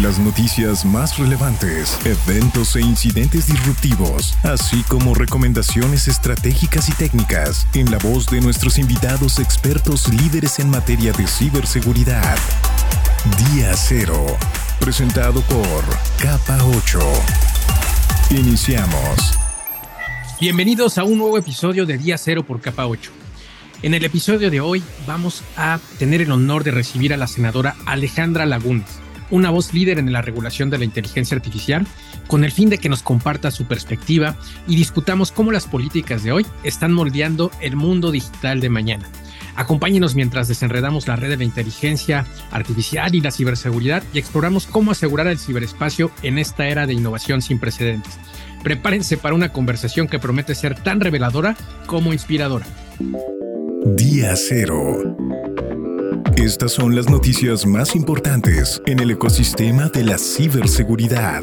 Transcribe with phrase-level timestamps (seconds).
[0.00, 7.90] Las noticias más relevantes, eventos e incidentes disruptivos, así como recomendaciones estratégicas y técnicas en
[7.90, 12.38] la voz de nuestros invitados expertos líderes en materia de ciberseguridad.
[13.52, 14.24] Día Cero,
[14.80, 15.84] presentado por
[16.18, 16.98] Capa 8.
[18.30, 19.38] Iniciamos.
[20.40, 23.10] Bienvenidos a un nuevo episodio de Día Cero por Capa 8.
[23.82, 27.76] En el episodio de hoy vamos a tener el honor de recibir a la senadora
[27.84, 31.86] Alejandra Lagunes una voz líder en la regulación de la inteligencia artificial,
[32.28, 34.36] con el fin de que nos comparta su perspectiva
[34.68, 39.08] y discutamos cómo las políticas de hoy están moldeando el mundo digital de mañana.
[39.56, 44.92] Acompáñenos mientras desenredamos la red de la inteligencia artificial y la ciberseguridad y exploramos cómo
[44.92, 48.18] asegurar el ciberespacio en esta era de innovación sin precedentes.
[48.62, 52.66] Prepárense para una conversación que promete ser tan reveladora como inspiradora.
[53.84, 55.16] Día cero.
[56.36, 61.42] Estas son las noticias más importantes en el ecosistema de la ciberseguridad.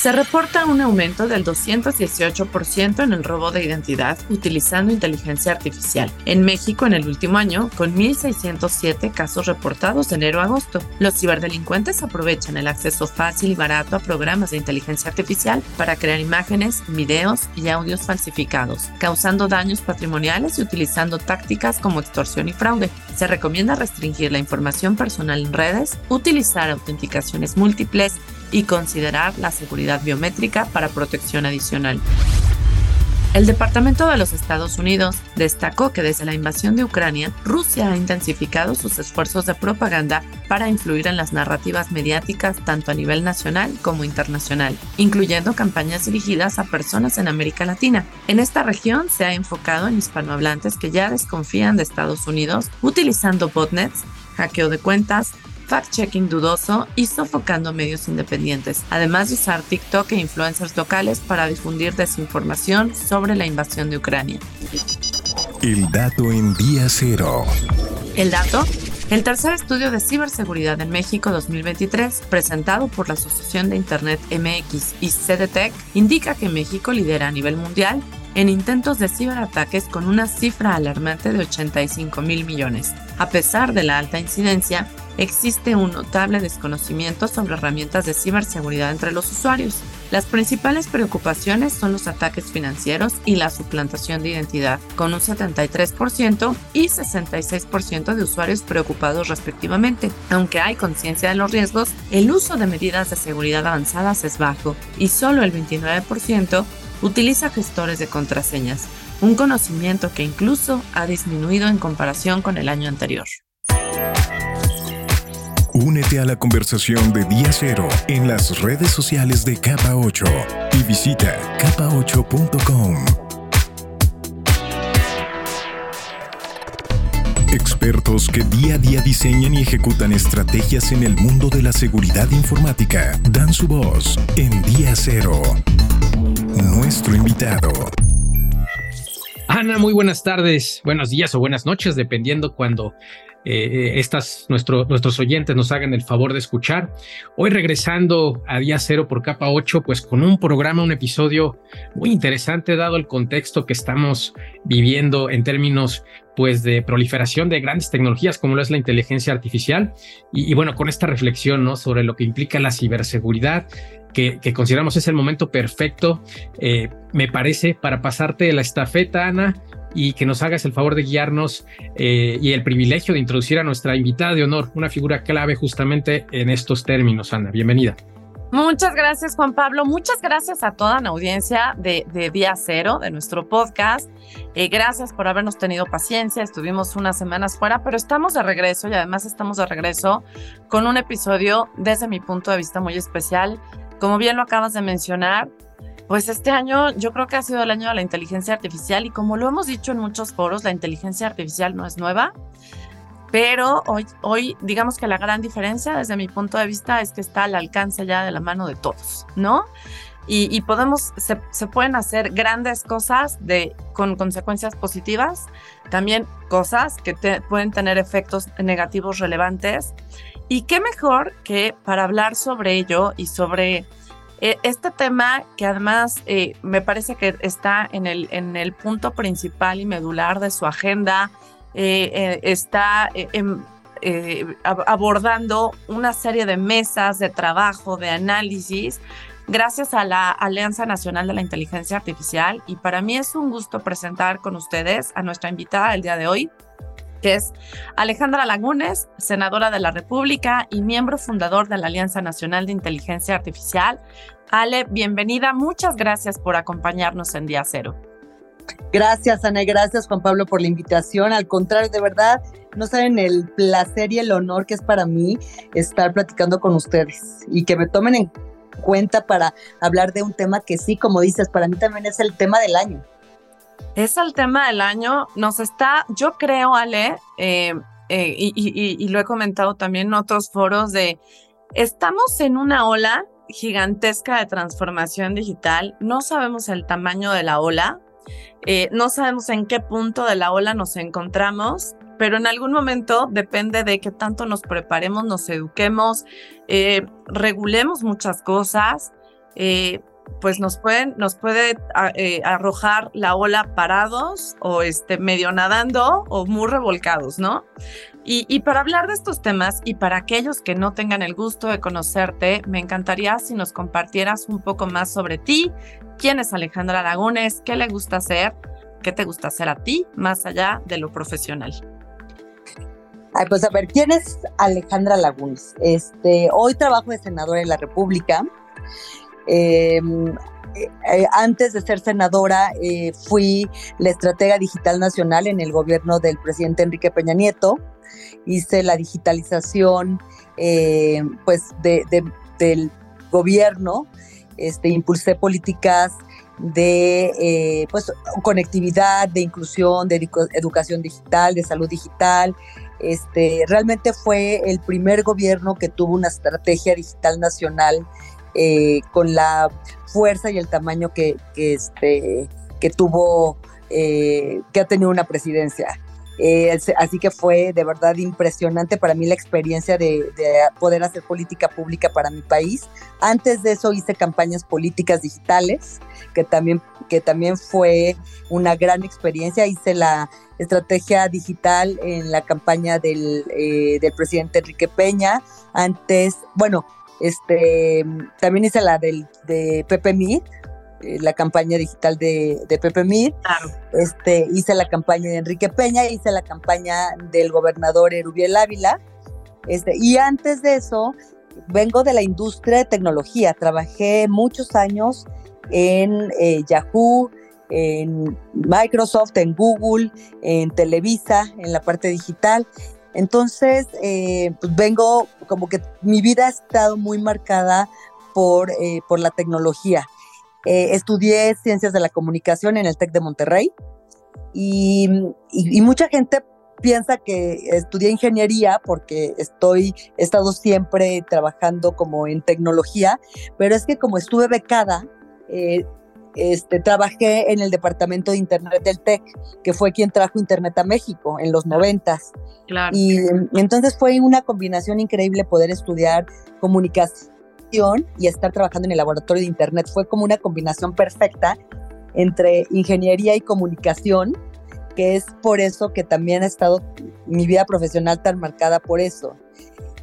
[0.00, 6.08] Se reporta un aumento del 218% en el robo de identidad utilizando inteligencia artificial.
[6.24, 11.18] En México, en el último año, con 1.607 casos reportados de enero a agosto, los
[11.18, 16.84] ciberdelincuentes aprovechan el acceso fácil y barato a programas de inteligencia artificial para crear imágenes,
[16.86, 22.88] videos y audios falsificados, causando daños patrimoniales y utilizando tácticas como extorsión y fraude.
[23.16, 28.14] Se recomienda restringir la información personal en redes, utilizar autenticaciones múltiples,
[28.50, 32.00] y considerar la seguridad biométrica para protección adicional.
[33.34, 37.96] El Departamento de los Estados Unidos destacó que desde la invasión de Ucrania, Rusia ha
[37.96, 43.70] intensificado sus esfuerzos de propaganda para influir en las narrativas mediáticas tanto a nivel nacional
[43.82, 48.06] como internacional, incluyendo campañas dirigidas a personas en América Latina.
[48.28, 53.50] En esta región se ha enfocado en hispanohablantes que ya desconfían de Estados Unidos utilizando
[53.50, 54.04] botnets,
[54.36, 55.32] hackeo de cuentas,
[55.68, 61.94] fact-checking dudoso y sofocando medios independientes, además de usar TikTok e influencers locales para difundir
[61.94, 64.40] desinformación sobre la invasión de Ucrania.
[65.62, 67.44] El dato en día cero.
[68.16, 68.64] El dato
[69.10, 74.96] el tercer estudio de ciberseguridad en México 2023, presentado por la Asociación de Internet MX
[75.00, 78.02] y CDTEC, indica que México lidera a nivel mundial
[78.34, 82.92] en intentos de ciberataques con una cifra alarmante de 85 mil millones.
[83.18, 84.86] A pesar de la alta incidencia,
[85.16, 89.80] existe un notable desconocimiento sobre herramientas de ciberseguridad entre los usuarios.
[90.12, 96.54] Las principales preocupaciones son los ataques financieros y la suplantación de identidad, con un 73%
[96.72, 100.10] y 66% de usuarios preocupados respectivamente.
[100.30, 104.76] Aunque hay conciencia de los riesgos, el uso de medidas de seguridad avanzadas es bajo
[104.96, 106.64] y solo el 29%
[107.02, 108.86] utiliza gestores de contraseñas,
[109.20, 113.26] un conocimiento que incluso ha disminuido en comparación con el año anterior.
[115.74, 120.24] Únete a la conversación de Día Cero en las redes sociales de Capa 8
[120.72, 123.04] y visita capa8.com.
[127.52, 132.30] Expertos que día a día diseñan y ejecutan estrategias en el mundo de la seguridad
[132.30, 135.40] informática dan su voz en Día Cero.
[136.56, 137.70] Nuestro invitado.
[139.48, 142.92] Ana, muy buenas tardes, buenos días o buenas noches, dependiendo cuando
[143.46, 146.92] eh, estas, nuestros oyentes nos hagan el favor de escuchar.
[147.34, 151.58] Hoy regresando a día cero por capa 8, pues con un programa, un episodio
[151.94, 156.04] muy interesante dado el contexto que estamos viviendo en términos
[156.38, 159.92] pues de proliferación de grandes tecnologías como lo es la inteligencia artificial
[160.32, 163.66] y, bueno con esta reflexión no sobre lo que implica la ciberseguridad
[164.14, 166.22] que, consideramos es el momento perfecto
[166.60, 169.60] eh, me parece para pasarte la estafeta Ana
[169.96, 171.66] y que nos hagas el favor de guiarnos
[171.96, 176.26] eh, y el privilegio de introducir a nuestra invitada de honor, una figura clave justamente
[176.30, 177.32] en estos términos.
[177.32, 177.96] Ana, bienvenida.
[178.50, 179.84] Muchas gracias, Juan Pablo.
[179.84, 184.08] Muchas gracias a toda la audiencia de, Día Cero, de nuestro podcast.
[184.54, 186.42] Eh, gracias por habernos tenido paciencia.
[186.42, 190.24] Estuvimos unas semanas fuera, pero estamos de regreso y además estamos de regreso
[190.68, 193.60] con un episodio desde mi punto de vista muy especial.
[194.00, 195.50] Como bien lo acabas de mencionar,
[196.06, 199.10] pues este año yo creo que ha sido el año de la inteligencia artificial y
[199.10, 202.32] como lo hemos dicho en muchos foros, la inteligencia artificial no es nueva,
[203.30, 207.20] pero hoy, hoy digamos que la gran diferencia desde mi punto de vista es que
[207.20, 209.64] está al alcance ya de la mano de todos, ¿no?
[210.30, 215.46] y, podemos, se, pueden hacer grandes cosas de, con consecuencias positivas,
[215.88, 217.14] también cosas que
[217.48, 219.94] pueden tener efectos negativos relevantes.
[220.48, 223.86] Y qué mejor que para hablar sobre ello y sobre
[224.40, 229.12] eh, este tema que además eh, me parece que está en el, en el punto
[229.12, 231.30] principal y medular de su agenda,
[231.74, 233.10] eh, está
[234.64, 239.00] abordando una serie de mesas de trabajo, de análisis
[239.48, 243.80] gracias a la Alianza Nacional de la Inteligencia Artificial y para mí es un gusto
[243.80, 246.50] presentar con ustedes a nuestra invitada del día de hoy,
[247.22, 247.52] que es
[247.96, 253.34] Alejandra Lagunes, senadora de la República y miembro fundador de la Alianza Nacional de Inteligencia
[253.34, 254.00] Artificial.
[254.50, 257.96] Ale, bienvenida, muchas gracias por acompañarnos en Día Cero.
[258.92, 261.32] Gracias, Ana, gracias, Juan Pablo, por la invitación.
[261.32, 262.42] Al contrario, de verdad,
[262.76, 265.38] no saben el placer y el honor que es para mí
[265.74, 268.32] estar platicando con ustedes y que me tomen en
[268.82, 272.36] cuenta para hablar de un tema que sí, como dices, para mí también es el
[272.36, 273.04] tema del año.
[273.94, 277.74] Es el tema del año, nos está, yo creo, Ale, eh,
[278.08, 281.18] eh, y, lo he comentado también en otros foros, de
[281.74, 288.00] estamos en una ola gigantesca de transformación digital, no sabemos el tamaño de la ola,
[288.66, 293.28] eh, no sabemos en qué punto de la ola nos encontramos, pero en algún momento
[293.30, 296.24] depende de qué tanto nos preparemos, nos eduquemos,
[296.66, 299.12] eh, regulemos muchas cosas,
[299.54, 300.00] eh,
[300.40, 301.76] pues nos pueden, nos puede
[302.14, 307.64] eh, arrojar la ola parados o este, medio nadando o muy revolcados, ¿no?
[308.24, 311.68] Y, y, para hablar de estos temas y para aquellos que no tengan el gusto
[311.68, 315.72] de conocerte, me encantaría si nos compartieras un poco más sobre ti,
[316.18, 318.54] quién es Alejandra Lagunes, qué le gusta hacer,
[319.02, 321.72] qué te gusta hacer a ti, más allá de lo profesional
[323.46, 325.74] pues a ver, ¿quién es Alejandra Lagunes?
[325.80, 328.44] Este, hoy trabajo de senadora en la República.
[329.48, 330.28] Em,
[330.74, 333.68] eh, antes de ser senadora, eh, fui
[333.98, 337.76] la estratega digital nacional en el gobierno del presidente Enrique Peña Nieto.
[338.44, 340.20] Hice la digitalización
[340.56, 342.90] eh, pues del
[343.30, 344.06] gobierno,
[344.56, 346.12] este, impulsé políticas
[346.58, 352.54] de pues, conectividad, de inclusión, de educación digital, de salud digital,
[353.00, 358.06] este, realmente fue el primer gobierno que tuvo una estrategia digital nacional
[358.60, 359.70] eh, con la
[360.06, 362.48] fuerza y el tamaño que, este,
[362.80, 363.56] que tuvo,
[363.88, 366.00] eh, que ha tenido una presidencia.
[366.40, 370.24] Eh, así que fue de verdad impresionante para mí la experiencia de,
[370.78, 372.88] poder hacer política pública para mi país.
[373.20, 376.00] Antes de eso hice campañas políticas digitales,
[376.34, 378.16] que también, que también fue
[378.50, 379.66] una gran experiencia.
[379.66, 385.42] Hice la estrategia digital en la campaña del, eh, del presidente Enrique Peña.
[385.72, 386.84] Antes, bueno,
[387.20, 388.04] este,
[388.40, 390.44] también hice la del, de Pepe Mit
[391.00, 393.32] eh, la campaña digital de, Pepe Mir,
[393.92, 399.00] este, hice la campaña de Enrique Peña, hice la campaña del gobernador Erubiel Ávila,
[399.68, 401.14] este, y antes de eso
[401.68, 405.26] vengo de la industria de tecnología, trabajé muchos años
[405.70, 407.30] en eh, Yahoo,
[407.70, 410.10] en Microsoft, en Google,
[410.42, 412.66] en Televisa, en la parte digital.
[413.14, 417.88] Entonces, eh, pues vengo como que mi vida ha estado muy marcada
[418.34, 418.70] por,
[419.08, 420.06] por la tecnología.
[420.64, 423.72] Eh, estudié ciencias de la comunicación en el TEC de Monterrey
[424.52, 425.08] y,
[425.80, 426.44] mucha gente
[426.82, 433.20] piensa que estudié ingeniería porque estoy, he estado siempre trabajando como en tecnología,
[433.56, 435.06] pero es que como estuve becada,
[435.48, 435.86] eh,
[436.38, 439.22] este, trabajé en el departamento de Internet del TEC,
[439.62, 442.32] que fue quien trajo Internet a México en los noventas.
[442.92, 443.18] Y
[443.54, 446.26] entonces fue una combinación increíble poder estudiar
[446.60, 449.88] comunicación y estar trabajando en el laboratorio de Internet.
[449.92, 451.56] Fue como una combinación perfecta
[452.14, 454.36] entre ingeniería y comunicación,
[454.96, 456.80] que es por eso que también ha estado
[457.26, 459.36] mi vida profesional tan marcada por eso.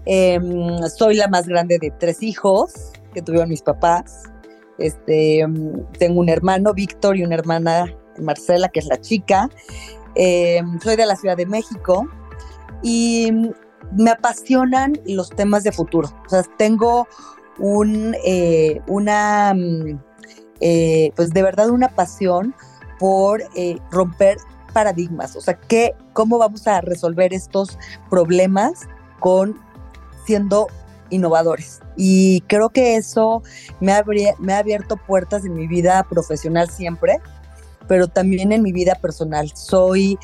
[0.05, 4.23] Em, soy la más grande de tres hijos que tuvieron mis papás.
[4.77, 7.85] Este, em, tengo un hermano, Víctor, y una hermana,
[8.19, 9.49] Marcela, que es la chica.
[10.15, 12.07] Em, soy de la Ciudad de México
[12.81, 13.31] y
[13.91, 16.09] me apasionan los temas de futuro.
[16.25, 17.07] O sea, tengo
[18.23, 19.99] eh, una, mm,
[20.59, 22.53] eh, pues de verdad una pasión
[22.99, 24.37] por eh, romper
[24.73, 27.79] paradigmas, o sea, ¿qué, ¿cómo vamos a resolver estos
[28.09, 28.89] problemas
[29.19, 29.57] con
[30.25, 30.67] siendo
[31.09, 31.81] innovadores?
[31.95, 33.43] Y creo que eso
[33.79, 33.93] me,
[34.39, 37.19] me ha abierto puertas en mi vida profesional siempre,
[37.87, 39.51] pero también en mi vida personal.
[39.55, 40.17] Soy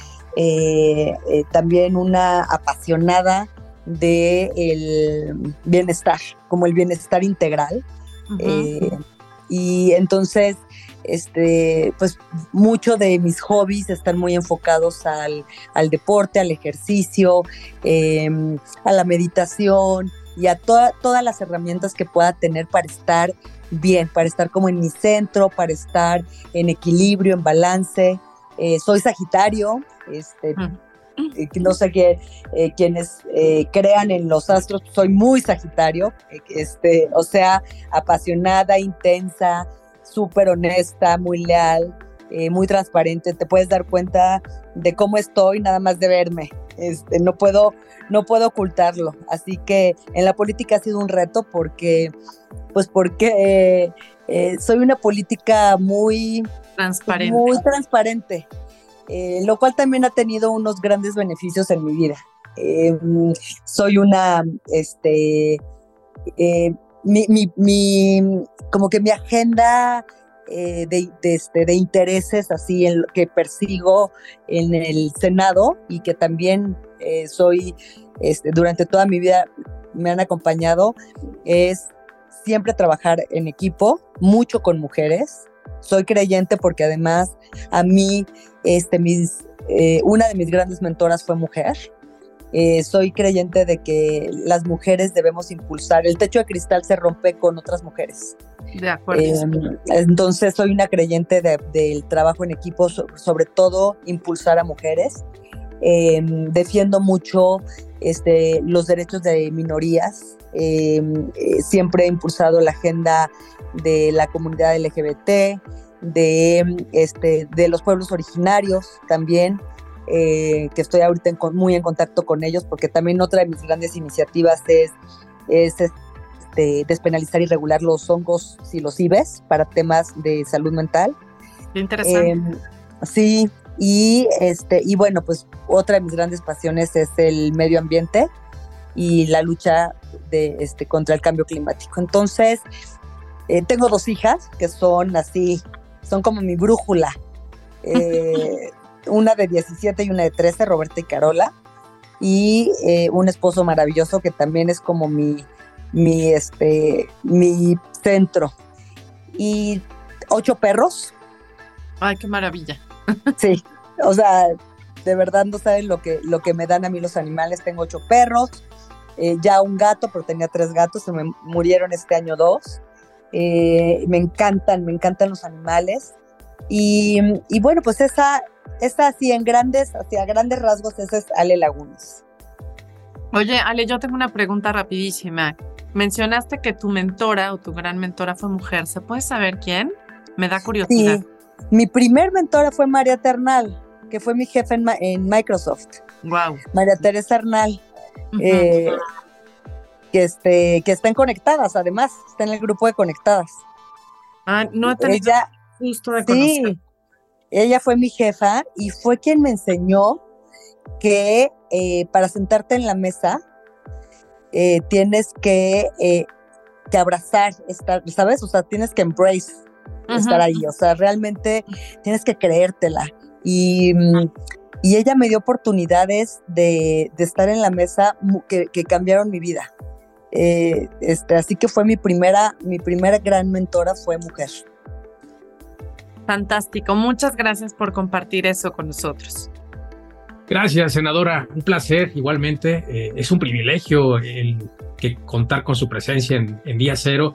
[1.51, 3.47] también una apasionada
[3.85, 7.83] del bienestar, como el bienestar integral.
[8.39, 8.91] Eh,
[9.49, 10.55] y entonces,
[11.03, 12.17] este, pues
[12.53, 15.45] muchos de mis hobbies están muy enfocados al,
[15.89, 17.43] deporte, al ejercicio,
[17.83, 23.33] em, a la meditación y a todas las herramientas que pueda tener para estar
[23.69, 26.23] bien, para estar como en mi centro, para estar
[26.53, 28.19] en equilibrio, en balance.
[28.57, 30.55] Eh, soy Sagitario, este,
[31.35, 32.19] eh, no sé qué,
[32.53, 33.19] eh, quienes
[33.71, 36.13] crean en los astros, soy muy Sagitario,
[36.49, 39.67] este, o sea, apasionada, intensa,
[40.03, 41.97] súper honesta, muy leal,
[42.49, 43.33] muy transparente.
[43.33, 44.41] Te puedes dar cuenta
[44.75, 46.49] de cómo estoy nada más de verme.
[46.77, 47.73] Este, no puedo,
[48.09, 49.15] no puedo ocultarlo.
[49.29, 52.11] Así que en la política ha sido un reto porque,
[52.73, 53.93] pues porque
[54.27, 56.43] eh, soy una política muy
[56.75, 57.37] transparente.
[57.37, 58.47] Muy transparente,
[59.07, 62.15] eh, lo cual también ha tenido unos grandes beneficios en mi vida.
[62.57, 63.33] Em,
[63.65, 65.57] soy una, este,
[66.37, 66.73] eh,
[67.03, 67.25] mi,
[67.55, 70.05] mi, como que mi agenda
[70.47, 74.11] eh, de, este, de, intereses así en que persigo
[74.47, 77.75] en el Senado y que también eh, soy,
[78.19, 79.45] este, durante toda mi vida
[79.93, 80.95] me han acompañado,
[81.45, 81.87] es
[82.43, 85.45] siempre trabajar en equipo, mucho con mujeres.
[85.79, 87.35] Soy creyente porque además
[87.71, 88.25] a mí,
[88.63, 91.77] este, mis, eh, una de mis grandes mentoras fue mujer.
[92.83, 96.05] Soy creyente de que las mujeres debemos impulsar.
[96.05, 98.35] El techo de cristal se rompe con otras mujeres.
[98.79, 99.23] De acuerdo.
[99.23, 105.23] Em, entonces soy una creyente del trabajo en equipo, sobre todo impulsar a mujeres.
[105.81, 107.57] Em, defiendo mucho
[108.01, 110.37] este, los derechos de minorías.
[110.53, 113.31] Em, eh, siempre he impulsado la agenda
[113.83, 115.59] de la comunidad LGBT,
[116.01, 119.59] de, este, de los pueblos originarios también.
[120.13, 123.95] Eh, que estoy ahorita muy en contacto con ellos, porque también otra de mis grandes
[123.95, 124.91] iniciativas es,
[125.47, 125.75] es
[126.55, 131.15] de despenalizar y regular los hongos psilocibes para temas de salud mental.
[131.73, 132.29] Interesante.
[132.29, 132.57] Em,
[133.03, 138.27] sí, y este, y bueno, pues otra de mis grandes pasiones es el medio ambiente
[138.95, 139.95] y la lucha
[140.29, 142.01] de este contra el cambio climático.
[142.01, 142.59] Entonces,
[143.47, 145.61] eh, tengo dos hijas que son así,
[146.01, 147.13] son como mi brújula.
[147.83, 148.69] Eh,
[149.07, 151.53] una de 17 y una de 13, Roberta y Carola.
[152.19, 155.43] Y eh, un esposo maravilloso que también es como mi,
[155.91, 158.53] mi, este, mi centro.
[159.37, 159.81] Y
[160.29, 161.13] ocho perros.
[161.99, 162.79] Ay, qué maravilla.
[163.37, 163.61] Sí,
[164.03, 164.47] o sea,
[165.03, 167.63] de verdad no saben lo que, lo que me dan a mí los animales.
[167.63, 168.63] Tengo ocho perros,
[169.17, 172.81] eh, ya un gato, pero tenía tres gatos, se me murieron este año dos.
[173.33, 176.13] Eh, me encantan, me encantan los animales.
[176.73, 178.41] Y, y, bueno, pues esa,
[178.79, 182.23] esa así en grandes, hacia grandes rasgos, esa es Ale Lagunas.
[183.33, 185.57] Oye, Ale, yo tengo una pregunta rapidísima.
[185.93, 188.87] Mencionaste que tu mentora o tu gran mentora fue mujer.
[188.87, 189.91] ¿Se puede saber quién?
[190.37, 191.19] Me da curiosidad.
[191.19, 191.27] Sí.
[191.71, 193.77] Mi primer mentora fue María Ternal,
[194.09, 195.87] que fue mi jefe en, Microsoft.
[196.23, 196.55] Wow.
[196.73, 197.81] María Teresa Arnal.
[198.39, 198.95] Eh,
[200.13, 203.51] que, este, que están conectadas, además, está en el grupo de conectadas.
[204.45, 205.49] Ah, no he tenido ella,
[205.81, 206.47] gusto de conocer.
[206.47, 206.79] Sí,
[207.51, 210.21] ella fue mi jefa y fue quien me enseñó
[210.99, 213.39] que eh, para sentarte en la mesa
[214.53, 216.25] eh, tienes que, eh,
[216.89, 218.43] que, abrazar, estar, ¿sabes?
[218.43, 219.51] O sea, tienes que embrace
[220.09, 221.63] estar ahí, o sea, realmente
[222.03, 223.07] tienes que creértela.
[223.43, 223.93] Y,
[224.83, 229.39] y ella me dio oportunidades de, de estar en la mesa que, que cambiaron mi
[229.39, 229.73] vida.
[230.31, 234.49] Eh, este, así que fue mi primera, mi primera gran mentora fue mujer.
[236.27, 239.49] Fantástico, muchas gracias por compartir eso con nosotros.
[240.47, 241.47] Gracias, senadora.
[241.55, 242.83] Un placer, igualmente.
[242.89, 244.57] Eh, es un privilegio el
[244.97, 247.33] que contar con su presencia en, Día Cero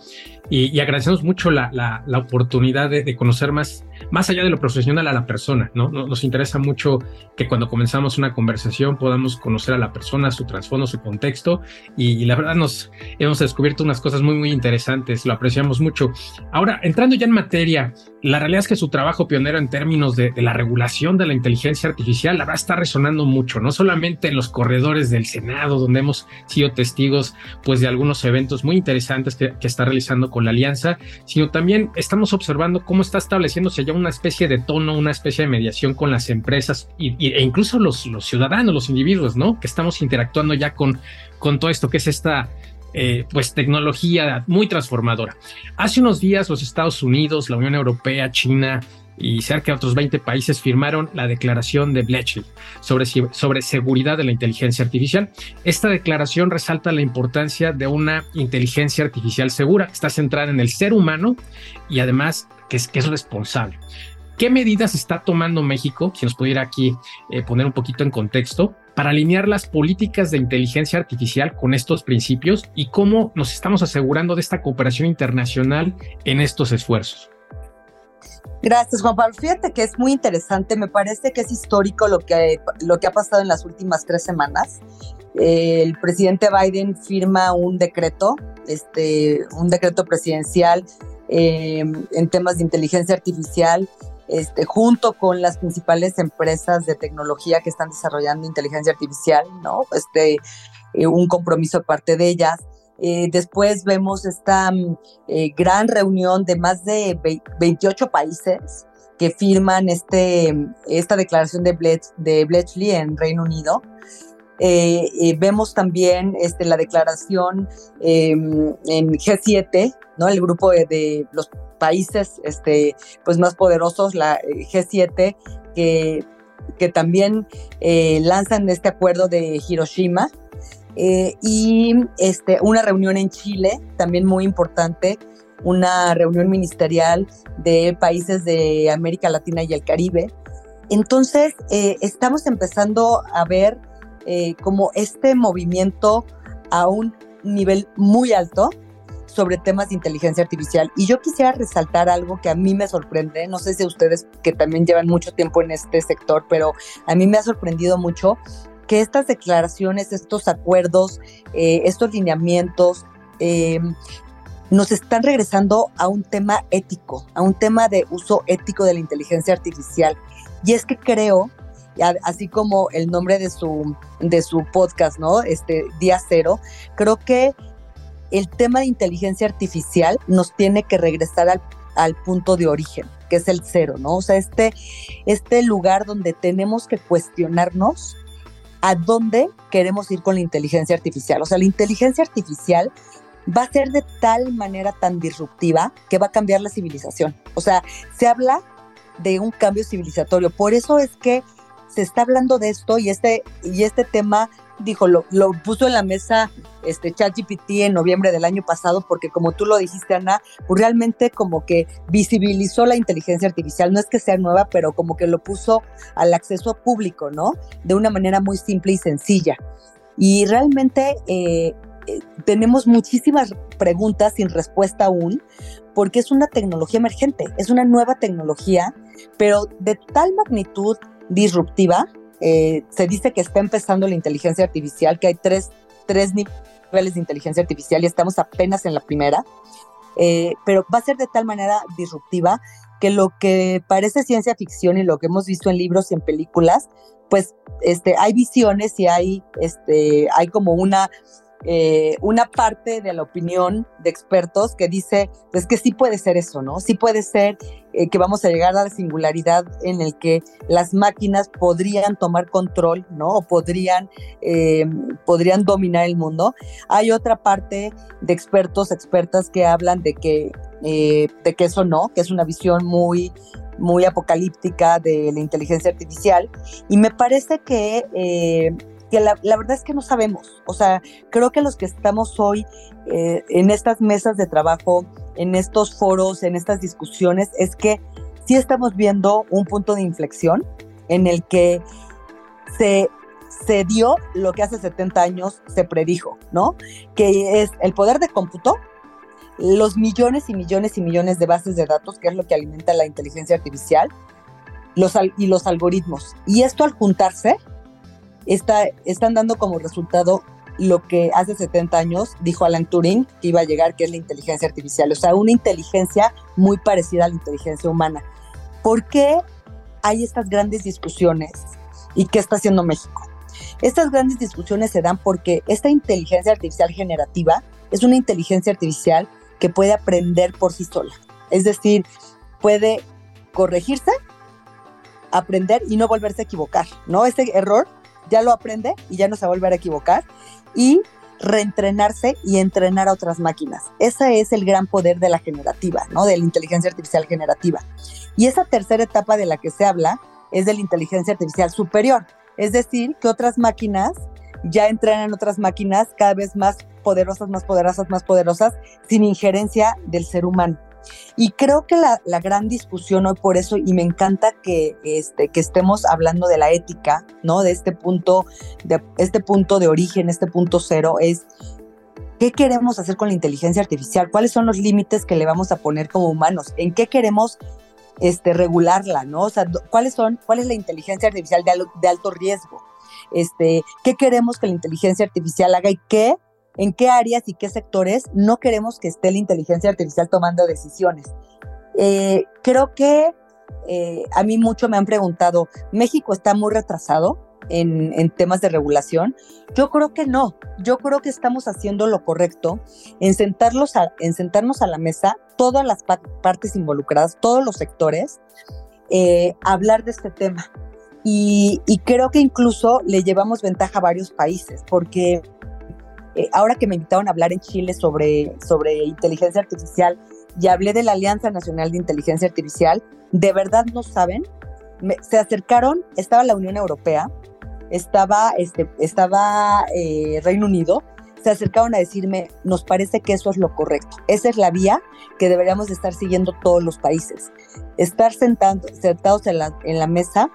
[0.51, 5.13] y, agradecemos mucho la, la, oportunidad de, conocer más, más allá de lo profesional a
[5.13, 5.89] la persona, ¿no?
[5.89, 6.99] Nos interesa mucho
[7.37, 11.61] que cuando comenzamos una conversación podamos conocer a la persona, su trasfondo, su contexto
[11.97, 16.11] y, la verdad nos hemos descubierto unas cosas muy, muy interesantes, lo apreciamos mucho.
[16.53, 20.33] Ahora, entrando ya en materia, la realidad es que su trabajo pionero en términos de,
[20.33, 24.37] de la regulación de la inteligencia artificial, la verdad está resonando mucho, no solamente en
[24.37, 29.55] los corredores del Senado, donde hemos sido testigos pues de algunos eventos muy interesantes que,
[29.67, 34.49] está realizando con la alianza, sino también estamos observando cómo está estableciéndose ya una especie
[34.49, 38.91] de tono, una especie de mediación con las empresas y, e incluso los, ciudadanos, los
[38.91, 39.59] individuos, ¿no?
[39.59, 41.01] Que estamos interactuando ya con,
[41.39, 42.51] con todo esto que es esta
[42.93, 45.39] eh, pues tecnología muy transformadora.
[45.79, 48.81] Hace unos días los Estados Unidos, la Unión Europea, China,
[49.19, 52.45] y cerca de otros 20 países firmaron la declaración de Bletchley
[52.81, 53.07] sobre,
[53.63, 55.31] seguridad de la inteligencia artificial.
[55.65, 60.69] Esta declaración resalta la importancia de una inteligencia artificial segura, que está centrada en el
[60.69, 61.37] ser humano
[61.89, 63.79] y además que es, que es responsable.
[64.39, 66.13] ¿Qué medidas está tomando México?
[66.15, 66.95] Si nos pudiera aquí
[67.31, 72.03] eh, poner un poquito en contexto, para alinear las políticas de inteligencia artificial con estos
[72.03, 75.95] principios y cómo nos estamos asegurando de esta cooperación internacional
[76.25, 77.31] en estos esfuerzos.
[78.67, 79.33] Gracias, Juan Pablo.
[79.33, 83.13] Fíjate que es muy interesante, me parece que es histórico lo que, lo que ha
[83.13, 84.81] pasado en las últimas tres semanas.
[85.37, 88.35] el presidente Biden firma un decreto,
[88.67, 90.85] este, un decreto presidencial
[91.29, 93.89] eh, en temas de inteligencia artificial
[94.27, 99.87] este, junto con las principales empresas de tecnología que están desarrollando inteligencia artificial, ¿no?
[99.93, 100.39] Este,
[100.95, 102.59] eh, un compromiso de parte de ellas.
[102.99, 104.97] Eh, después vemos esta mm,
[105.29, 107.19] eh, gran reunión de más de
[107.61, 108.87] 28 países
[109.19, 110.55] que firman este,
[110.89, 113.83] esta declaración de, Bletchley en Reino Unido.
[115.39, 117.69] vemos también este, la declaración
[118.01, 120.29] em, en G7, ¿no?
[120.29, 121.49] el grupo de, los
[121.79, 125.37] países este, pues más poderosos, la eh, G7,
[125.75, 126.25] que,
[126.93, 127.47] también
[127.81, 130.31] eh, lanzan este acuerdo de Hiroshima.
[130.97, 135.19] Eh, y este, una reunión en Chile, también muy importante,
[135.63, 137.27] una reunión ministerial
[137.59, 140.33] de países de América Latina y el Caribe.
[140.91, 143.79] Entonces, estamos empezando a ver
[144.63, 146.25] como este movimiento
[146.71, 148.71] a un nivel muy alto,
[149.27, 150.91] sobre temas de inteligencia artificial.
[150.97, 154.53] Y yo quisiera resaltar algo que a mí me sorprende, no sé si ustedes que
[154.53, 156.73] también llevan mucho tiempo en este sector, pero
[157.07, 158.39] a mí me ha sorprendido mucho
[158.87, 161.21] que estas declaraciones, estos acuerdos,
[161.53, 163.05] eh, estos lineamientos,
[163.41, 163.81] eh,
[164.71, 169.01] nos están regresando a un tema ético, a un tema de uso ético de la
[169.01, 170.17] inteligencia artificial.
[170.65, 171.51] Y es que creo,
[172.23, 175.43] así como el nombre de su, de su podcast, ¿no?
[175.43, 176.59] Este Día Cero,
[176.97, 177.55] creo que
[178.31, 181.49] el tema de inteligencia artificial nos tiene que regresar
[181.95, 184.17] al, punto de origen, que es el cero, ¿no?
[184.17, 184.75] O sea, este,
[185.25, 188.17] este lugar donde tenemos que cuestionarnos
[188.81, 191.43] a dónde queremos ir con la inteligencia artificial.
[191.43, 192.93] O sea, la inteligencia artificial
[193.57, 197.35] va a ser de tal manera tan disruptiva que va a cambiar la civilización.
[197.55, 197.83] O sea,
[198.17, 198.61] se habla
[199.19, 200.51] de un cambio civilizatorio.
[200.51, 201.43] Por eso es que
[201.89, 205.95] se está hablando de esto y este, y este tema dijo, lo, lo, puso en
[205.95, 206.51] la mesa
[206.85, 211.31] este ChatGPT en noviembre del año pasado, porque como tú lo dijiste, Ana, pues realmente
[211.31, 213.93] como que visibilizó la inteligencia artificial.
[213.93, 215.83] No es que sea nueva, pero como que lo puso
[216.15, 217.53] al acceso público, ¿no?
[217.85, 219.57] De una manera muy simple y sencilla.
[220.17, 221.75] Y realmente eh,
[222.07, 225.43] eh, tenemos muchísimas preguntas sin respuesta aún,
[225.95, 228.95] porque es una tecnología emergente, es una nueva tecnología,
[229.39, 230.97] pero de tal magnitud
[231.29, 232.07] disruptiva
[232.41, 235.71] eh, se dice que está empezando la inteligencia artificial, que hay tres,
[236.07, 239.45] tres niveles de inteligencia artificial y estamos apenas en la primera,
[240.19, 242.61] eh, pero va a ser de tal manera disruptiva
[243.01, 246.21] que lo que parece ciencia ficción y lo que hemos visto en libros y en
[246.21, 246.89] películas,
[247.29, 251.11] pues este, hay visiones y hay, este, hay como una
[251.65, 256.37] eh, una parte de la opinión de expertos que dice, pues que sí puede ser
[256.37, 256.81] eso, ¿no?
[256.81, 257.57] Sí puede ser
[257.93, 262.51] eh, que vamos a llegar a la singularidad en el que las máquinas podrían tomar
[262.51, 263.29] control, ¿no?
[263.29, 264.11] O podrían,
[264.43, 264.87] eh,
[265.25, 266.55] podrían dominar el mundo.
[266.89, 272.21] Hay otra parte de expertos, expertas que hablan de que, de que eso no, que
[272.21, 273.33] es una visión muy
[273.79, 276.49] muy apocalíptica de la inteligencia artificial
[276.89, 278.75] y me parece que
[279.11, 280.63] que la, verdad es que no sabemos.
[280.67, 282.67] O sea, creo que los que estamos hoy
[283.07, 285.05] eh, en estas mesas de trabajo,
[285.37, 288.01] en estos foros, en estas discusiones, es que
[288.47, 290.65] sí estamos viendo un punto de inflexión
[291.09, 291.81] en el que
[292.79, 293.09] se,
[293.67, 296.75] se dio lo que hace 70 años se predijo, ¿no?
[297.15, 298.77] Que es el poder de cómputo,
[299.59, 302.93] los millones y millones y millones de bases de datos, que es lo que alimenta
[302.93, 304.09] la inteligencia artificial,
[304.95, 306.35] los, y los algoritmos.
[306.47, 307.57] Y esto al juntarse,
[308.47, 310.43] está, están dando como resultado
[310.79, 314.17] lo que hace 70 años dijo Alan Turing que iba a llegar, que es la
[314.17, 318.23] inteligencia artificial, o sea, una inteligencia muy parecida a la inteligencia humana.
[318.83, 319.39] ¿Por qué
[320.03, 321.53] hay estas grandes discusiones
[322.15, 323.23] y qué está haciendo México?
[323.83, 329.29] Estas grandes discusiones se dan porque esta inteligencia artificial generativa es una inteligencia artificial
[329.59, 331.13] que puede aprender por sí sola.
[331.51, 332.05] Es decir,
[332.61, 333.01] puede
[333.53, 334.13] corregirse,
[335.31, 337.25] aprender y no volverse a equivocar, ¿no?
[337.27, 337.89] Ese error
[338.31, 340.25] ya lo aprende y ya no se va a volver a equivocar.
[340.75, 341.03] Y
[341.41, 343.85] reentrenarse y entrenar a otras máquinas.
[343.99, 346.25] Ese es el gran poder de la generativa, ¿no?
[346.25, 347.81] De la inteligencia artificial generativa.
[348.37, 350.21] Y esa tercera etapa de la que se habla
[350.53, 354.13] es de la inteligencia artificial superior, es decir, que otras máquinas
[354.65, 358.75] ya entrenan otras máquinas cada vez más poderosas, más poderosas, más poderosas,
[359.09, 360.79] sin injerencia del ser humano.
[361.37, 365.61] Y creo que la, gran discusión hoy por eso, y me encanta que, este, que
[365.61, 367.63] estemos hablando de la ética, ¿no?
[367.63, 368.45] De este punto,
[368.85, 371.47] de este punto de origen, este punto cero, es
[372.39, 375.77] qué queremos hacer con la inteligencia artificial, cuáles son los límites que le vamos a
[375.77, 377.59] poner como humanos, en qué queremos
[378.21, 379.43] este, regularla, ¿no?
[379.43, 382.83] O sea, cuáles son, cuál es la inteligencia artificial de, de alto riesgo,
[383.33, 386.37] este, qué queremos que la inteligencia artificial haga y qué
[386.77, 391.35] en qué áreas y qué sectores no queremos que esté la inteligencia artificial tomando decisiones.
[391.99, 393.35] Eh, creo que
[393.89, 399.35] eh, a mí mucho me han preguntado, ¿México está muy retrasado en, temas de regulación?
[399.75, 402.81] Yo creo que no, yo creo que estamos haciendo lo correcto
[403.21, 406.05] en, sentarnos a la mesa, todas las
[406.43, 408.41] partes involucradas, todos los sectores,
[409.11, 410.71] eh, hablar de este tema.
[411.29, 415.43] Y, y, creo que incluso le llevamos ventaja a varios países, porque
[416.37, 420.19] eh, ahora que me invitaron a hablar en Chile sobre, sobre inteligencia artificial
[420.61, 424.43] y hablé de la Alianza Nacional de Inteligencia Artificial, de verdad no saben,
[425.23, 427.31] se acercaron, estaba la Unión Europea,
[427.91, 431.03] estaba, este, estaba eh, Reino Unido,
[431.43, 434.17] se acercaron a decirme, nos parece que eso es lo correcto.
[434.27, 435.01] Esa es la vía
[435.39, 437.53] que deberíamos estar siguiendo todos los países.
[437.99, 440.51] Estar sentando, sentados en la, en la mesa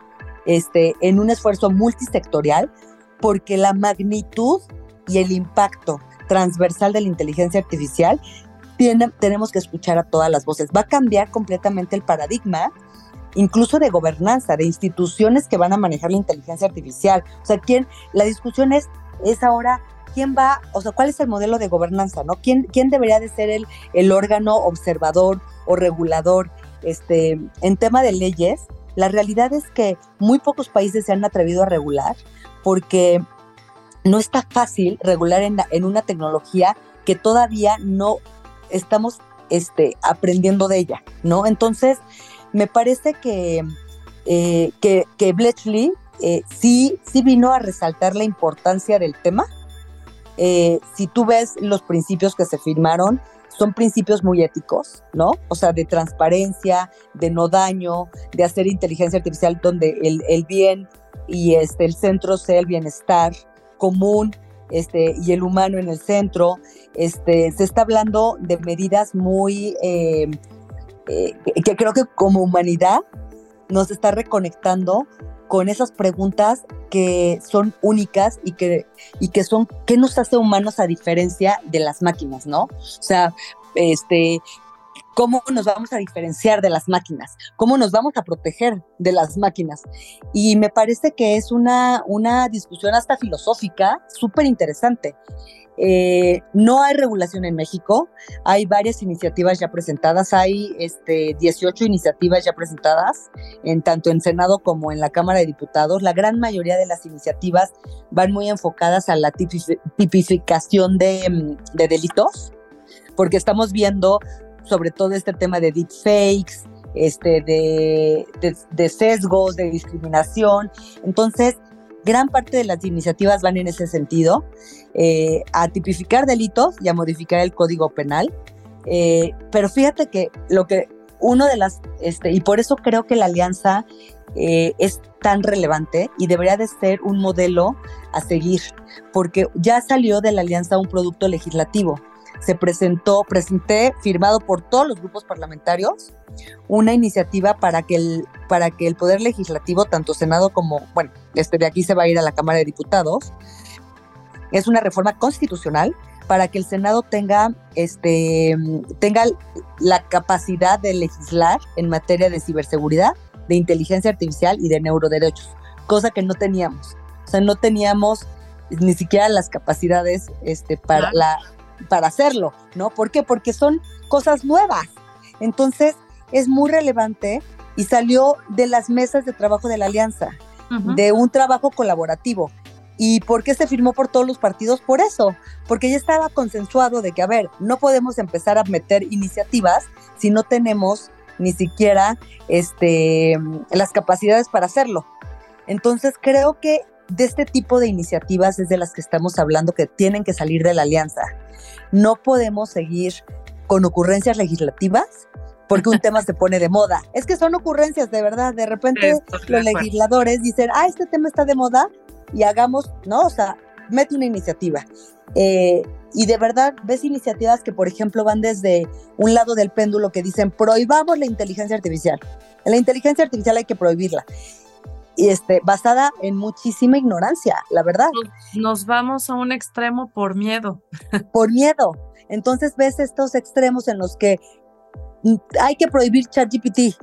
[0.45, 2.71] este, en un esfuerzo multisectorial,
[3.19, 4.61] porque la magnitud
[5.07, 8.21] y el impacto transversal de la inteligencia artificial,
[9.19, 10.69] tenemos que escuchar a todas las voces.
[10.75, 12.71] Va a cambiar completamente el paradigma,
[13.35, 17.23] incluso de gobernanza, de instituciones que van a manejar la inteligencia artificial.
[17.43, 17.87] O sea, ¿quién?
[18.13, 18.89] La discusión es,
[19.23, 19.81] es ahora
[20.13, 22.35] quién va, o sea, cuál es el modelo de gobernanza, ¿no?
[22.35, 26.49] ¿Quién, quién debería de ser el, el órgano observador o regulador?
[26.83, 28.61] Este, en tema de leyes,
[28.95, 32.15] la realidad es que muy pocos países se han atrevido a regular
[32.63, 33.21] porque
[34.03, 38.17] no está fácil regular en, una tecnología que todavía no
[38.69, 41.45] estamos este, aprendiendo de ella, ¿no?
[41.45, 41.99] Entonces,
[42.53, 43.63] me parece que,
[44.25, 49.45] eh, que, Bletchley eh, sí, sí vino a resaltar la importancia del tema.
[50.37, 53.21] Eh, si tú ves los principios que se firmaron,
[53.57, 55.33] son principios muy éticos, ¿no?
[55.49, 60.87] O sea, de transparencia, de no daño, de hacer inteligencia artificial donde el, el bien
[61.27, 63.33] y este, el centro sea el bienestar,
[63.81, 64.35] común
[64.69, 66.59] este, y el humano en el centro.
[66.93, 70.29] Este, se está hablando de medidas muy, eh,
[71.07, 72.99] eh, que creo que como humanidad
[73.69, 75.07] nos está reconectando
[75.47, 78.85] con esas preguntas que son únicas y que,
[79.19, 82.65] y que son, ¿qué nos hace humanos a diferencia de las máquinas, no?
[82.65, 83.33] O sea,
[83.73, 84.39] este,
[85.15, 89.37] cómo nos vamos a diferenciar de las máquinas, cómo nos vamos a proteger de las
[89.37, 89.83] máquinas.
[90.33, 95.15] Y me parece que es una, una discusión hasta filosófica súper interesante.
[95.77, 98.09] Eh, no hay regulación en México,
[98.43, 103.31] hay varias iniciativas ya presentadas, hay este, 18 iniciativas ya presentadas,
[103.63, 106.01] en, tanto en Senado como en la Cámara de Diputados.
[106.03, 107.71] La gran mayoría de las iniciativas
[108.11, 112.53] van muy enfocadas a la tipificación de, mm, de delitos,
[113.15, 114.19] porque estamos viendo
[114.63, 118.25] sobre todo este tema de deepfakes, este, de,
[118.71, 120.71] de, sesgos, de discriminación.
[121.03, 121.57] Entonces,
[122.03, 124.43] gran parte de las iniciativas van en ese sentido,
[124.93, 128.33] eh, a tipificar delitos y a modificar el código penal.
[128.85, 133.15] Eh, pero fíjate que lo que uno de las, este, y por eso creo que
[133.15, 133.85] la alianza
[134.35, 137.75] eh, es tan relevante y debería de ser un modelo
[138.11, 138.61] a seguir,
[139.13, 142.01] porque ya salió de la alianza un producto legislativo
[142.41, 146.11] se presentó, presenté, firmado por todos los grupos parlamentarios,
[146.67, 151.57] una iniciativa para que el, para que el Poder Legislativo, tanto Senado como, bueno, este
[151.57, 153.31] de aquí se va a ir a la Cámara de Diputados,
[154.51, 155.95] es una reforma constitucional
[156.27, 158.57] para que el Senado tenga, este,
[158.99, 159.23] tenga
[159.79, 163.13] la capacidad de legislar en materia de ciberseguridad,
[163.47, 165.49] de inteligencia artificial y de neuroderechos,
[165.87, 166.95] cosa que no teníamos.
[167.25, 168.25] O sea, no teníamos
[168.69, 171.37] ni siquiera las capacidades este, para la
[171.89, 172.89] para hacerlo, ¿no?
[172.89, 173.23] ¿Por qué?
[173.23, 174.87] Porque son cosas nuevas.
[175.39, 175.95] Entonces,
[176.31, 177.41] es muy relevante
[177.75, 180.31] y salió de las mesas de trabajo de la alianza,
[180.95, 182.51] de un trabajo colaborativo.
[182.97, 184.79] ¿Y por qué se firmó por todos los partidos?
[184.79, 185.35] Por eso,
[185.67, 189.85] porque ya estaba consensuado de que, a ver, no podemos empezar a meter iniciativas
[190.17, 192.17] si no tenemos ni siquiera
[192.47, 193.37] este,
[193.71, 195.05] las capacidades para hacerlo.
[195.67, 199.87] Entonces creo que de este tipo de iniciativas es de las que estamos hablando que
[199.87, 201.21] tienen que salir de la alianza.
[201.91, 203.13] No podemos seguir
[203.67, 205.27] con ocurrencias legislativas
[205.67, 207.01] porque un tema se pone de moda.
[207.13, 208.53] Es que son ocurrencias, de verdad.
[208.53, 209.13] De repente
[209.47, 211.87] los legisladores dicen, ah, este tema está de moda
[212.33, 213.21] y hagamos, ¿no?
[213.21, 213.55] O sea,
[213.89, 214.85] mete una iniciativa.
[215.35, 215.81] Eh,
[216.13, 218.85] y de verdad ves iniciativas que, por ejemplo, van desde
[219.17, 222.19] un lado del péndulo que dicen prohibamos la inteligencia artificial.
[222.65, 224.25] La inteligencia artificial hay que prohibirla.
[225.15, 228.09] Y este, basada en muchísima ignorancia, la verdad.
[228.55, 230.81] Nos vamos a un extremo por miedo.
[231.33, 231.91] Por miedo.
[232.29, 234.39] Entonces ves estos extremos en los que
[235.59, 236.97] hay que prohibir ChatGPT,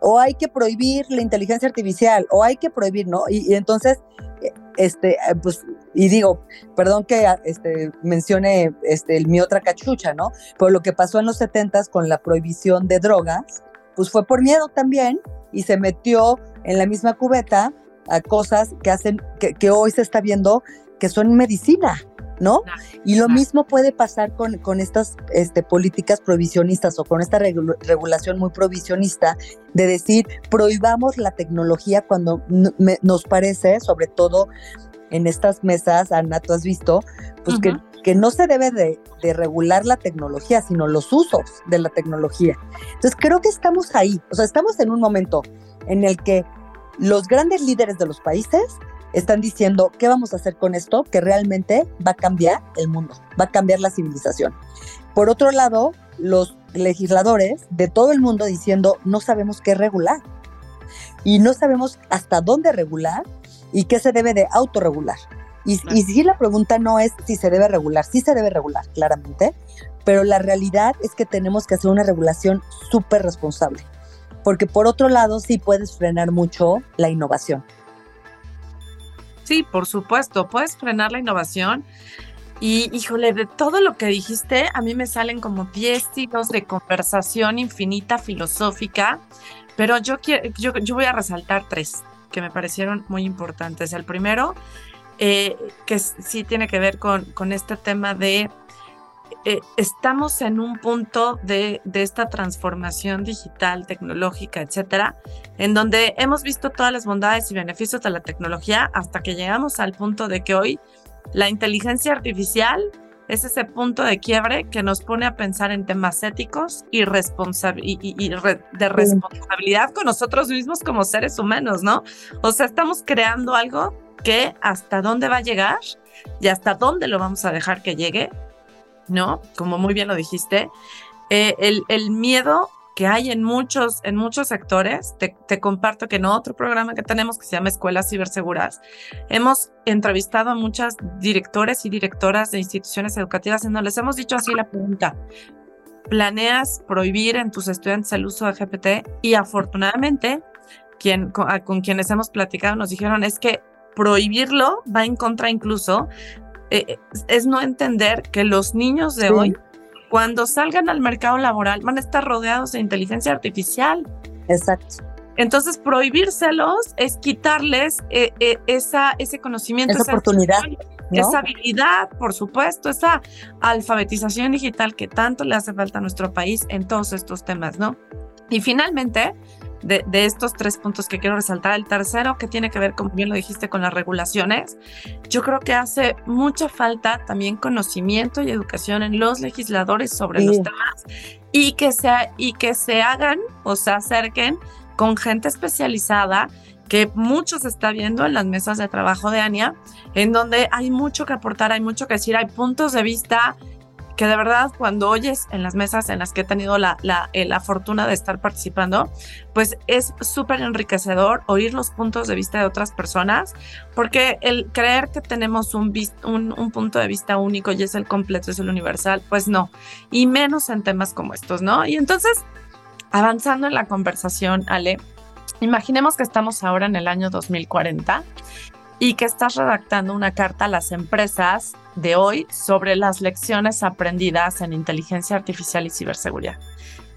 [0.00, 3.24] o hay que prohibir la inteligencia artificial, o hay que prohibir, ¿no?
[3.28, 4.00] Y, entonces,
[4.42, 10.32] eh, este, eh, pues, y digo, perdón que este, mencione este, mi otra cachucha, ¿no?
[10.58, 13.62] Pero lo que pasó en los 70 con la prohibición de drogas,
[13.96, 15.20] pues fue por miedo también,
[15.52, 17.72] y se metió en la misma cubeta
[18.08, 20.62] a cosas que hacen, que, que hoy se está viendo
[20.98, 22.00] que son medicina,
[22.40, 22.62] ¿no?
[23.04, 28.38] Y lo mismo puede pasar con, con estas este, políticas provisionistas o con esta regulación
[28.38, 29.36] muy provisionista
[29.74, 34.48] de decir, prohibamos la tecnología cuando nos parece, sobre todo
[35.10, 37.00] en estas mesas, Ana, tú has visto,
[37.44, 38.98] pues que, que, no se debe de,
[39.32, 42.58] regular la tecnología, sino los usos de la tecnología.
[42.94, 45.42] Entonces creo que estamos ahí, o sea, estamos en un momento
[45.86, 46.44] en el que
[46.98, 48.62] los grandes líderes de los países
[49.12, 51.04] están diciendo, ¿qué vamos a hacer con esto?
[51.04, 54.54] Que realmente va a cambiar el mundo, va a cambiar la civilización.
[55.14, 60.22] Por otro lado, los legisladores de todo el mundo diciendo, no sabemos qué regular
[61.24, 63.24] y no sabemos hasta dónde regular
[63.72, 65.18] y qué se debe de autorregular.
[65.64, 68.84] Y, y si la pregunta no es si se debe regular, sí se debe regular,
[68.94, 69.54] claramente,
[70.04, 73.84] pero la realidad es que tenemos que hacer una regulación súper responsable,
[74.44, 77.64] porque por otro lado sí puedes frenar mucho la innovación.
[79.44, 81.84] Sí, por supuesto, puedes frenar la innovación.
[82.60, 86.64] Y híjole, de todo lo que dijiste, a mí me salen como 10 siglos de
[86.64, 89.18] conversación infinita, filosófica,
[89.76, 93.92] pero yo, quiero, yo, yo voy a resaltar tres que me parecieron muy importantes.
[93.92, 94.54] El primero,
[95.24, 95.56] eh,
[95.86, 98.50] que sí tiene que ver con, con este tema de
[99.44, 105.16] eh, estamos en un punto de, esta transformación digital, tecnológica, etcétera,
[105.58, 109.78] en donde hemos visto todas las bondades y beneficios de la tecnología hasta que llegamos
[109.78, 110.80] al punto de que hoy
[111.32, 112.82] la inteligencia artificial
[113.28, 118.28] es ese punto de quiebre que nos pone a pensar en temas éticos y, y,
[118.28, 122.02] de responsabilidad con nosotros mismos como seres humanos, ¿no?
[122.42, 125.78] O sea, estamos creando algo que hasta dónde va a llegar
[126.40, 128.30] y hasta dónde lo vamos a dejar que llegue
[129.08, 129.42] ¿no?
[129.56, 130.70] Como muy bien lo dijiste,
[131.30, 131.54] eh,
[131.88, 135.14] el, miedo que hay en muchos, en muchos sectores.
[135.18, 138.80] Te, comparto que en otro programa que tenemos que se llama Escuelas Ciberseguras,
[139.28, 144.36] hemos entrevistado a muchas directores y directoras de instituciones educativas en donde les hemos dicho
[144.36, 145.16] así la pregunta.
[146.08, 149.08] ¿Planeas prohibir en tus estudiantes el uso de GPT?
[149.22, 150.42] Y afortunadamente,
[150.98, 153.62] quien, con quienes hemos platicado nos dijeron es que
[153.94, 156.08] prohibirlo va en contra incluso
[156.70, 159.54] eh, es no entender que los niños de hoy,
[160.08, 164.06] cuando salgan al mercado laboral, van a estar rodeados de inteligencia artificial.
[164.48, 165.04] Exacto.
[165.36, 170.60] Entonces, prohibírselos es quitarles eh, eh, esa, ese conocimiento, esa, oportunidad.
[171.10, 173.20] Esa habilidad, por supuesto, esa
[173.60, 177.96] alfabetización digital que tanto le hace falta a nuestro país en todos estos temas, ¿no?
[178.48, 179.34] Y finalmente,
[179.82, 181.74] de, estos tres puntos que quiero resaltar.
[181.74, 184.76] El tercero, que tiene que ver, como bien lo dijiste, con las regulaciones.
[185.28, 190.62] Yo creo que hace mucha falta también conocimiento y educación en los legisladores sobre los
[190.62, 191.04] temas
[191.52, 194.58] y que, sea, y que se hagan o se acerquen
[194.96, 196.48] con gente especializada
[196.88, 199.74] que mucho se está viendo en las mesas de trabajo de ANIA,
[200.14, 203.56] en donde hay mucho que aportar, hay mucho que decir, hay puntos de vista
[204.16, 207.30] que de verdad cuando oyes en las mesas en las que he tenido la, la,
[207.32, 209.10] eh, la fortuna de estar participando,
[209.54, 213.54] pues es súper enriquecedor oír los puntos de vista de otras personas,
[213.94, 215.92] porque el creer que tenemos un,
[216.24, 219.70] un, un, punto de vista único y es el completo, es el universal, pues no,
[220.10, 221.86] y menos en temas como estos, ¿no?
[221.86, 222.44] Y entonces,
[223.10, 224.98] avanzando en la conversación, Ale,
[225.60, 228.24] imaginemos que estamos ahora en el año 2040
[229.02, 234.60] y que estás redactando una carta a las empresas de hoy sobre las lecciones aprendidas
[234.60, 236.54] en inteligencia artificial y ciberseguridad.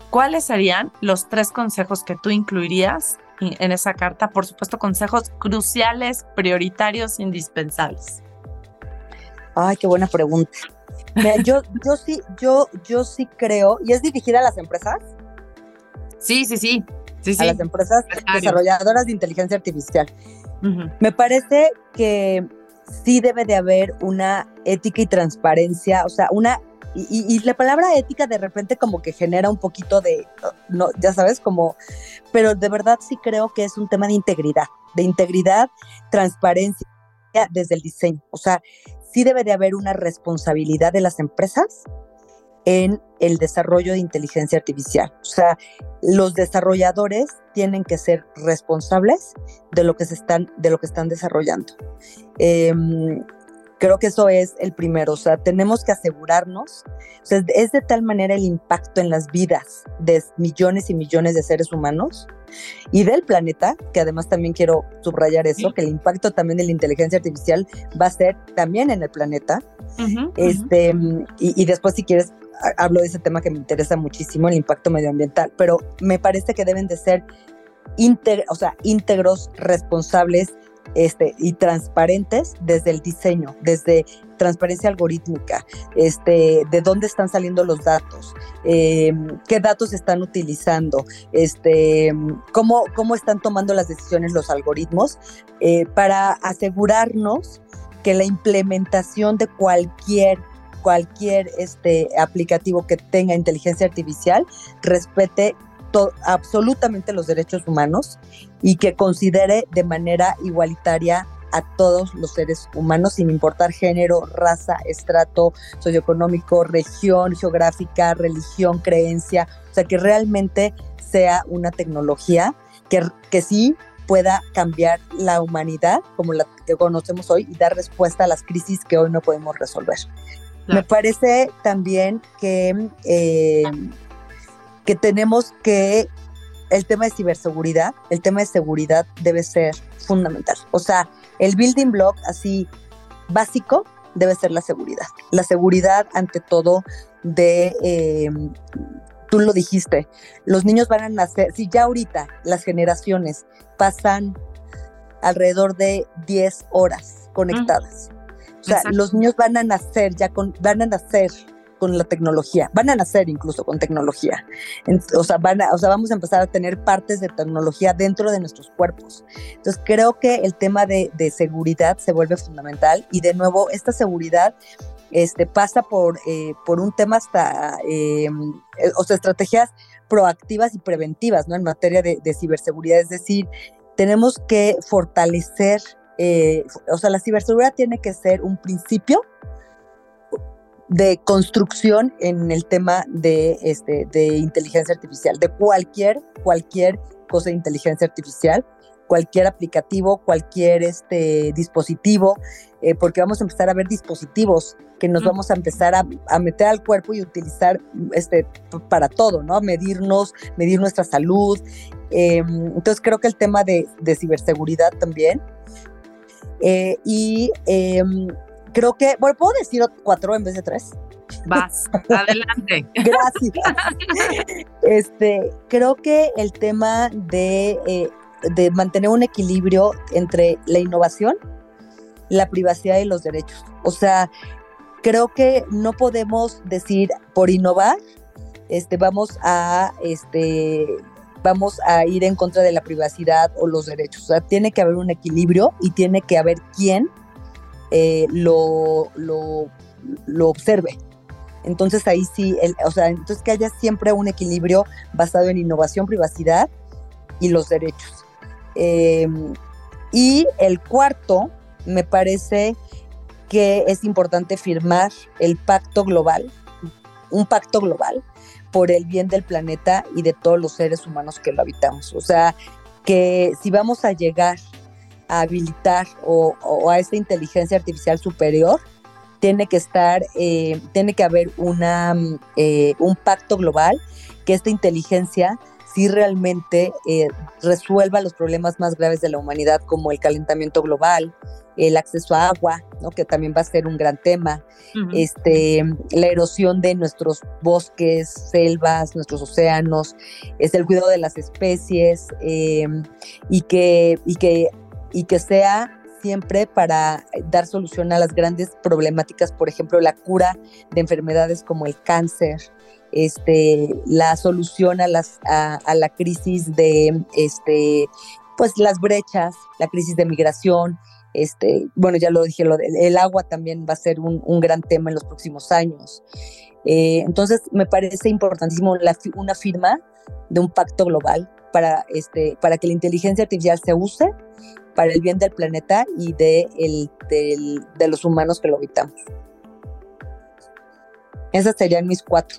[0.09, 4.31] ¿Cuáles serían los tres consejos que tú incluirías en esa carta?
[4.31, 8.23] Por supuesto, consejos cruciales, prioritarios, indispensables.
[9.53, 10.57] Ay, qué buena pregunta.
[11.43, 15.03] yo, yo sí, yo, yo sí creo, ¿y es dirigida a las empresas?
[16.17, 16.83] Sí, sí, sí.
[17.37, 20.07] a las empresas desarrolladoras de inteligencia artificial.
[20.61, 22.45] Me parece que
[23.03, 26.59] sí debe de haber una ética y transparencia, o sea, una
[26.95, 30.25] y, la palabra ética de repente como que genera un poquito de,
[30.69, 31.75] no, ya sabes, como,
[32.31, 35.69] pero de verdad sí creo que es un tema de integridad, de integridad,
[36.09, 36.87] transparencia
[37.51, 38.21] desde el diseño.
[38.31, 38.61] O sea,
[39.11, 41.83] sí debe de haber una responsabilidad de las empresas
[42.65, 45.13] en el desarrollo de inteligencia artificial.
[45.21, 45.57] O sea,
[46.01, 49.33] los desarrolladores tienen que ser responsables
[49.71, 51.73] de lo que se están, de lo que están desarrollando.
[52.37, 53.23] Em,
[53.79, 55.13] creo que eso es el primero.
[55.13, 56.83] O sea, tenemos que asegurarnos.
[56.87, 61.35] O sea, es de tal manera el impacto en las vidas de millones y millones
[61.35, 62.27] de seres humanos
[62.91, 66.71] y del planeta, que además también quiero subrayar eso, que el impacto también de la
[66.71, 67.67] inteligencia artificial
[67.99, 69.61] va a ser también en el planeta.
[70.37, 70.93] este,
[71.39, 72.33] y, y, después si quieres
[72.77, 76.65] hablo de ese tema que me interesa muchísimo, el impacto medioambiental, pero me parece que
[76.65, 77.23] deben de ser
[78.49, 80.53] o sea, íntegros, responsables
[80.93, 84.05] este, y transparentes desde el diseño, desde
[84.37, 85.65] transparencia algorítmica,
[85.95, 92.13] este, de dónde están saliendo los datos, em, qué datos están utilizando, este,
[92.51, 95.17] cómo, cómo están tomando las decisiones los algoritmos,
[95.59, 97.61] eh, para asegurarnos
[98.03, 100.37] que la implementación de cualquier
[100.85, 104.45] cualquier este, aplicativo que tenga inteligencia artificial
[104.83, 105.55] respete
[106.25, 108.19] absolutamente los derechos humanos
[108.61, 114.75] y que considere de manera igualitaria a todos los seres humanos sin importar género, raza,
[114.85, 122.53] estrato socioeconómico, región geográfica, religión, creencia, o sea, que realmente sea una tecnología
[122.89, 128.25] que, que sí pueda cambiar la humanidad como la que conocemos hoy y dar respuesta
[128.25, 129.97] a las crisis que hoy no podemos resolver.
[130.67, 133.63] Me parece también que, eh,
[134.85, 136.09] que tenemos que
[136.71, 140.55] el tema de ciberseguridad, el tema de seguridad debe ser fundamental.
[140.71, 141.07] O sea,
[141.39, 142.67] el building block así
[143.29, 145.05] básico debe ser la seguridad.
[145.31, 146.83] La seguridad ante todo
[147.23, 148.29] de, eh,
[149.29, 150.07] tú lo dijiste,
[150.45, 153.45] los niños van a nacer, si ya ahorita las generaciones
[153.77, 154.37] pasan
[155.21, 158.09] alrededor de 10 horas conectadas.
[158.65, 161.31] O sea, los niños van a nacer ya con, van a nacer
[161.79, 164.45] con la tecnología, van a nacer incluso con tecnología.
[165.15, 168.39] o, sea, van o sea, vamos a empezar a tener partes de tecnología dentro de
[168.39, 169.23] nuestros cuerpos.
[169.55, 174.55] Entonces, creo que el tema de, seguridad se vuelve fundamental y de nuevo, esta seguridad
[175.11, 178.29] este, pasa por, eh, por un tema hasta, eh,
[178.97, 179.69] o sea, estrategias
[180.09, 181.55] proactivas y preventivas, ¿no?
[181.55, 183.47] En materia de, de ciberseguridad, es decir,
[183.95, 185.81] tenemos que fortalecer
[186.17, 189.21] eh, o sea, la ciberseguridad tiene que ser un principio
[190.87, 196.99] de construcción en el tema de, este, de inteligencia artificial, de cualquier, cualquier
[197.29, 198.63] cosa de inteligencia artificial,
[199.07, 202.37] cualquier aplicativo, cualquier este, dispositivo,
[202.81, 206.67] eh, porque vamos a empezar a ver dispositivos que nos vamos a empezar a, meter
[206.67, 207.81] al cuerpo y utilizar
[208.13, 208.47] este,
[208.89, 209.59] para todo, ¿no?
[209.59, 211.59] Medirnos, medir nuestra salud.
[212.11, 215.41] Em, entonces creo que el tema de, de ciberseguridad también
[216.61, 218.27] eh, y em,
[218.73, 220.91] creo que, bueno, ¿puedo decir cuatro en vez de tres?
[221.45, 222.85] Vas, adelante.
[222.95, 223.53] Gracias.
[224.83, 228.09] Este, creo que el tema de, eh,
[228.55, 231.35] de mantener un equilibrio entre la innovación,
[232.29, 233.63] la privacidad y los derechos.
[233.83, 234.29] O sea,
[235.01, 237.97] creo que no podemos decir por innovar,
[238.69, 240.87] este, vamos a este,
[241.45, 244.23] vamos a ir en contra de la privacidad o los derechos.
[244.23, 247.07] O sea, tiene que haber un equilibrio y tiene que haber quien
[247.91, 249.69] eh, lo, lo,
[250.49, 250.97] observe.
[251.63, 256.67] Entonces ahí sí, o sea, entonces que haya siempre un equilibrio basado en innovación, privacidad
[257.39, 258.25] y los derechos.
[258.73, 259.53] Em,
[260.11, 261.51] y el cuarto,
[261.85, 262.75] me parece
[263.49, 266.51] que es importante firmar el pacto global,
[267.29, 268.23] un pacto global
[268.75, 272.13] por el bien del planeta y de todos los seres humanos que lo habitamos.
[272.13, 272.53] O sea,
[273.05, 274.57] que si vamos a llegar
[275.29, 276.57] a habilitar o,
[276.89, 278.81] a esta inteligencia artificial superior,
[279.39, 282.17] tiene que estar, eh, tiene que haber una,
[282.57, 283.97] eh, un pacto global
[284.45, 285.57] que esta inteligencia
[285.95, 287.27] sí realmente eh,
[287.63, 291.33] resuelva los problemas más graves de la humanidad como el calentamiento global,
[291.77, 293.09] el acceso a agua, ¿no?
[293.09, 294.63] que también va a ser un gran tema,
[295.13, 300.15] este, la erosión de nuestros bosques, selvas, nuestros océanos,
[300.59, 303.03] es el cuidado de las especies em,
[303.49, 304.69] y, que, y, que,
[305.11, 310.57] y que sea siempre para dar solución a las grandes problemáticas, por ejemplo, la cura
[310.91, 312.61] de enfermedades como el cáncer,
[313.15, 318.07] este, la solución a, las, a, la crisis de este,
[318.57, 320.99] pues, las brechas, la crisis de migración.
[321.33, 322.63] Este, bueno, ya lo dije,
[322.99, 326.23] el agua también va a ser un, gran tema en los próximos años.
[326.85, 328.95] Eh, entonces, me parece importantísimo
[329.35, 329.99] una firma
[330.49, 334.29] de un pacto global para, este, para que la inteligencia artificial se use
[334.93, 336.67] para el bien del planeta y de
[338.07, 339.15] los humanos que lo habitamos.
[341.51, 342.57] Esas serían mis cuatro.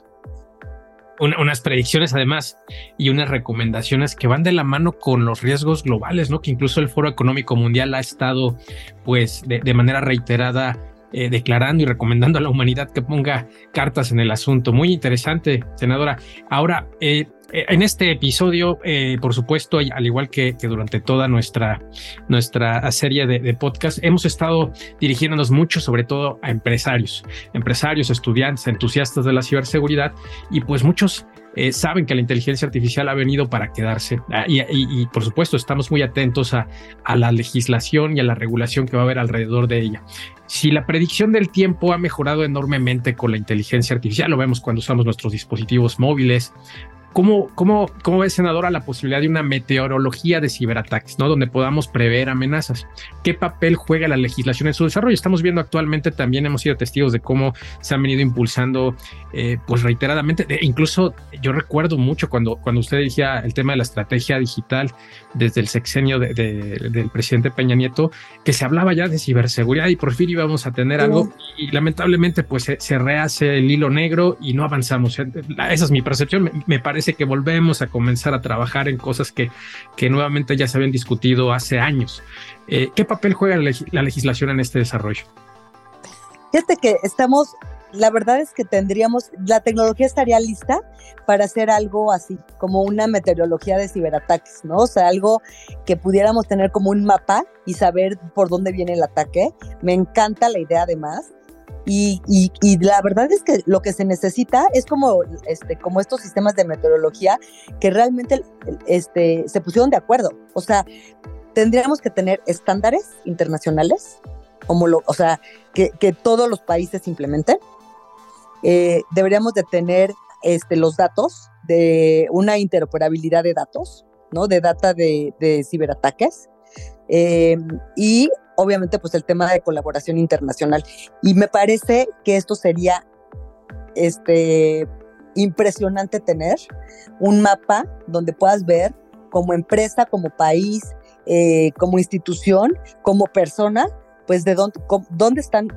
[1.20, 2.58] Unas predicciones además
[2.98, 6.40] y unas recomendaciones que van de la mano con los riesgos globales, ¿no?
[6.40, 8.56] Que incluso el Foro Económico Mundial ha estado,
[9.04, 10.78] pues, de, de manera reiterada
[11.12, 14.72] eh, declarando y recomendando a la humanidad que ponga cartas en el asunto.
[14.72, 16.18] Muy interesante, senadora.
[16.50, 18.78] Ahora, eh, eh, en este episodio,
[19.20, 21.80] por supuesto, al igual que, durante toda nuestra,
[22.28, 28.66] nuestra serie de, de podcast, hemos estado dirigiéndonos mucho, sobre todo a empresarios, empresarios, estudiantes,
[28.66, 30.12] entusiastas de la ciberseguridad
[30.50, 31.24] y pues muchos
[31.56, 35.90] eh, saben que la inteligencia artificial ha venido para quedarse ah, y, por supuesto estamos
[35.90, 36.68] muy atentos a,
[37.04, 40.02] a, la legislación y a la regulación que va a haber alrededor de ella.
[40.46, 44.78] Si la predicción del tiempo ha mejorado enormemente con la inteligencia artificial, lo vemos cuando
[44.80, 46.52] usamos nuestros dispositivos móviles,
[47.16, 51.30] ¿Cómo, cómo, cómo ve, senadora, la posibilidad de una meteorología de ciberataques, ¿no?
[51.30, 52.86] donde podamos prever amenazas?
[53.24, 55.14] ¿Qué papel juega la legislación en su desarrollo?
[55.14, 58.94] Estamos viendo actualmente, también hemos sido testigos de cómo se han venido impulsando,
[59.32, 63.84] eh, pues reiteradamente, incluso yo recuerdo mucho cuando, cuando usted decía el tema de la
[63.84, 64.92] estrategia digital
[65.32, 68.10] desde el sexenio del presidente Peña Nieto,
[68.44, 72.42] que se hablaba ya de ciberseguridad y por fin íbamos a tener algo y lamentablemente
[72.42, 75.18] pues se, rehace el hilo negro y no avanzamos.
[75.18, 79.50] Esa es mi percepción, me parece que volvemos a comenzar a trabajar en cosas que,
[79.96, 82.22] que nuevamente ya se habían discutido hace años.
[82.68, 85.24] Eh, ¿Qué papel juega la legislación en este desarrollo?
[86.52, 87.54] Fíjate que estamos,
[87.92, 90.80] la verdad es que tendríamos, la tecnología estaría lista
[91.26, 94.76] para hacer algo así, como una meteorología de ciberataques, ¿no?
[94.76, 95.42] O sea, algo
[95.84, 99.50] que pudiéramos tener como un mapa y saber por dónde viene el ataque.
[99.82, 101.32] Me encanta la idea además.
[101.88, 106.20] Y, y, la verdad es que lo que se necesita es como, este, como estos
[106.20, 107.38] sistemas de meteorología
[107.78, 108.42] que realmente
[108.88, 110.30] este, se pusieron de acuerdo.
[110.54, 110.84] O sea,
[111.54, 114.18] tendríamos que tener estándares internacionales,
[114.66, 115.40] como lo, o sea,
[115.74, 115.90] que,
[116.24, 117.58] todos los países implementen.
[118.64, 120.12] Eh, deberíamos de tener
[120.42, 124.48] este, los datos de una interoperabilidad de datos, ¿no?
[124.48, 126.48] De data de, de ciberataques.
[127.08, 127.56] Eh,
[127.96, 130.84] y obviamente pues el tema de colaboración internacional.
[131.22, 133.06] Y me parece que esto sería
[133.94, 134.88] este,
[135.34, 136.56] impresionante tener
[137.20, 138.94] un mapa donde puedas ver
[139.30, 140.82] como empresa, como país,
[141.26, 143.86] eh, como institución, como persona,
[144.26, 144.80] pues de dónde,
[145.10, 145.68] dónde están,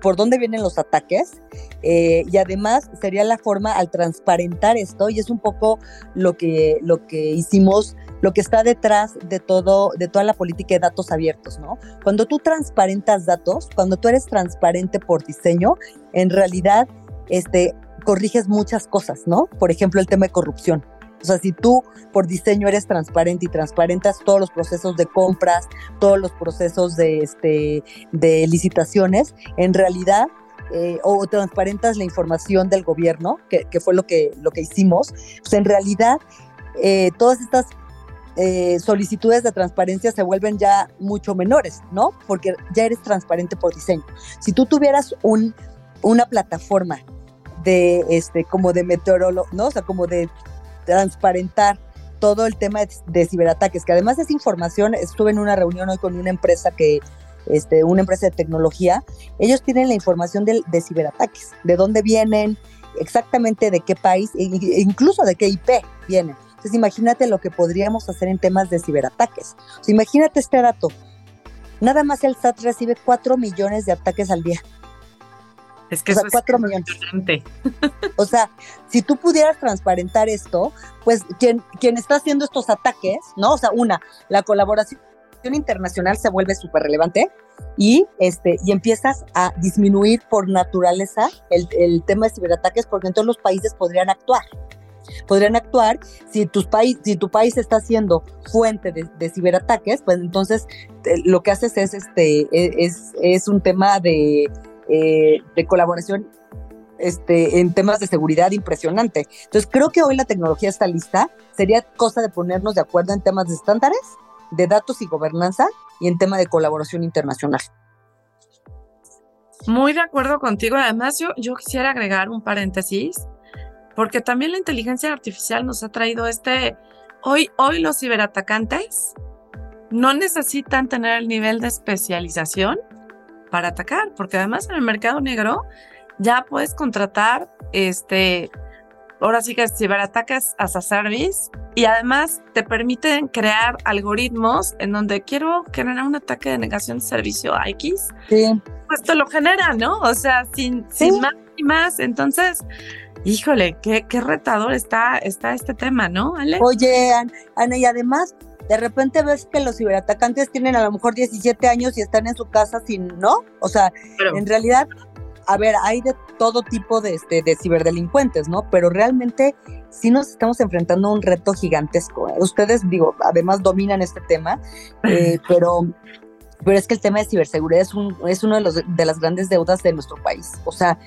[0.00, 1.42] por dónde vienen los ataques.
[1.82, 5.78] Eh, y además sería la forma al transparentar esto, y es un poco
[6.14, 10.76] lo que, lo que hicimos lo que está detrás de todo, de toda la política
[10.76, 11.76] de datos abiertos, ¿no?
[12.02, 15.74] Cuando tú transparentas datos, cuando tú eres transparente por diseño,
[16.12, 16.88] en realidad,
[17.28, 19.48] este, corriges muchas cosas, ¿no?
[19.58, 20.86] Por ejemplo, el tema de corrupción.
[21.20, 25.68] O sea, si tú por diseño eres transparente y transparentas todos los procesos de compras,
[26.00, 30.26] todos los procesos de, este, de licitaciones, en realidad
[30.72, 35.12] eh, o transparentas la información del gobierno, que, que, fue lo que, lo que hicimos,
[35.42, 36.18] pues en realidad
[36.82, 37.66] eh, todas estas
[38.36, 42.12] eh, solicitudes de transparencia se vuelven ya mucho menores, ¿no?
[42.26, 44.04] Porque ya eres transparente por diseño.
[44.40, 45.54] Si tú tuvieras un,
[46.00, 47.00] una plataforma
[47.62, 49.66] de, este, como de meteorólogo, ¿no?
[49.66, 50.28] O sea, como de
[50.86, 51.78] transparentar
[52.20, 56.16] todo el tema de, ciberataques, que además es información, estuve en una reunión hoy con
[56.16, 57.00] una empresa que,
[57.46, 59.02] este, una empresa de tecnología,
[59.40, 62.56] ellos tienen la información de, de ciberataques, de dónde vienen,
[63.00, 64.44] exactamente de qué país, e
[64.80, 65.68] incluso de qué IP
[66.08, 66.36] vienen.
[66.62, 69.56] Entonces imagínate lo que podríamos hacer en temas de ciberataques.
[69.80, 70.88] O sea, imagínate este dato.
[71.80, 74.60] Nada más el SAT recibe 4 millones de ataques al día.
[75.90, 76.86] Es que o sea, eso 4 millones.
[78.16, 78.48] O sea,
[78.88, 83.54] si tú pudieras transparentar esto, pues quien, quien está haciendo estos ataques, ¿no?
[83.54, 85.00] O sea, una, la colaboración
[85.42, 87.32] internacional se vuelve súper relevante
[87.76, 93.26] y, este, y empiezas a disminuir por naturaleza el, el tema de ciberataques porque entonces
[93.26, 94.44] los países podrían actuar
[95.26, 96.00] podrían actuar
[96.30, 100.66] si, tus país, si tu país está siendo fuente de, ciberataques, pues entonces
[101.04, 104.50] eh, lo que haces es, este, e, es, es un tema de,
[104.88, 106.28] eh, de colaboración
[106.98, 109.26] este, en temas de seguridad impresionante.
[109.44, 113.20] Entonces creo que hoy la tecnología está lista, sería cosa de ponernos de acuerdo en
[113.20, 114.00] temas de estándares,
[114.52, 115.66] de datos y gobernanza
[116.00, 117.60] y en tema de colaboración internacional.
[119.66, 120.76] Muy de acuerdo contigo.
[120.76, 123.16] Además, yo, yo quisiera agregar un paréntesis
[123.94, 126.76] porque también la inteligencia artificial nos ha traído este,
[127.22, 129.14] hoy, hoy los ciberatacantes
[129.90, 132.78] no necesitan tener el nivel de especialización
[133.50, 135.62] para atacar, porque además en el mercado negro
[136.18, 138.50] ya puedes contratar este
[139.20, 145.22] ahora sí que ciberataques as a service y además te permiten crear algoritmos en donde
[145.22, 148.08] quiero generar un ataque de negación de servicio a X.
[148.28, 148.60] Sí.
[148.88, 150.00] Pues te lo genera, ¿no?
[150.00, 151.98] O sea, sin, sin más y más.
[151.98, 152.64] Entonces,
[153.24, 156.58] híjole, qué, qué retador está, está este tema, ¿no, Ale?
[156.62, 157.12] Oye,
[157.56, 158.34] Ana, y además,
[158.68, 162.36] de repente ves que los ciberatacantes tienen a lo mejor 17 años y están en
[162.36, 163.44] su casa sin, ¿no?
[163.60, 163.92] O sea,
[164.34, 164.86] en realidad
[165.46, 168.68] a ver, hay de todo tipo de, este, de ciberdelincuentes, ¿no?
[168.70, 169.54] Pero realmente
[169.90, 172.28] sí nos estamos enfrentando a un reto gigantesco.
[172.28, 172.34] ¿eh?
[172.38, 174.60] Ustedes, digo, además dominan este tema,
[175.04, 175.86] eh, pero,
[176.64, 179.18] pero es que el tema de ciberseguridad es, un, es uno de, los, de las
[179.18, 180.52] grandes deudas de nuestro país.
[180.64, 180.98] O sea,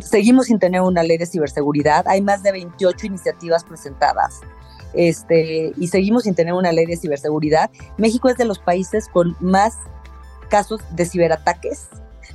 [0.00, 2.06] seguimos sin tener una ley de ciberseguridad.
[2.08, 4.40] Hay más de 28 iniciativas presentadas.
[4.94, 7.70] Este, y seguimos sin tener una ley de ciberseguridad.
[7.98, 9.74] México es de los países con más
[10.48, 11.88] casos de ciberataques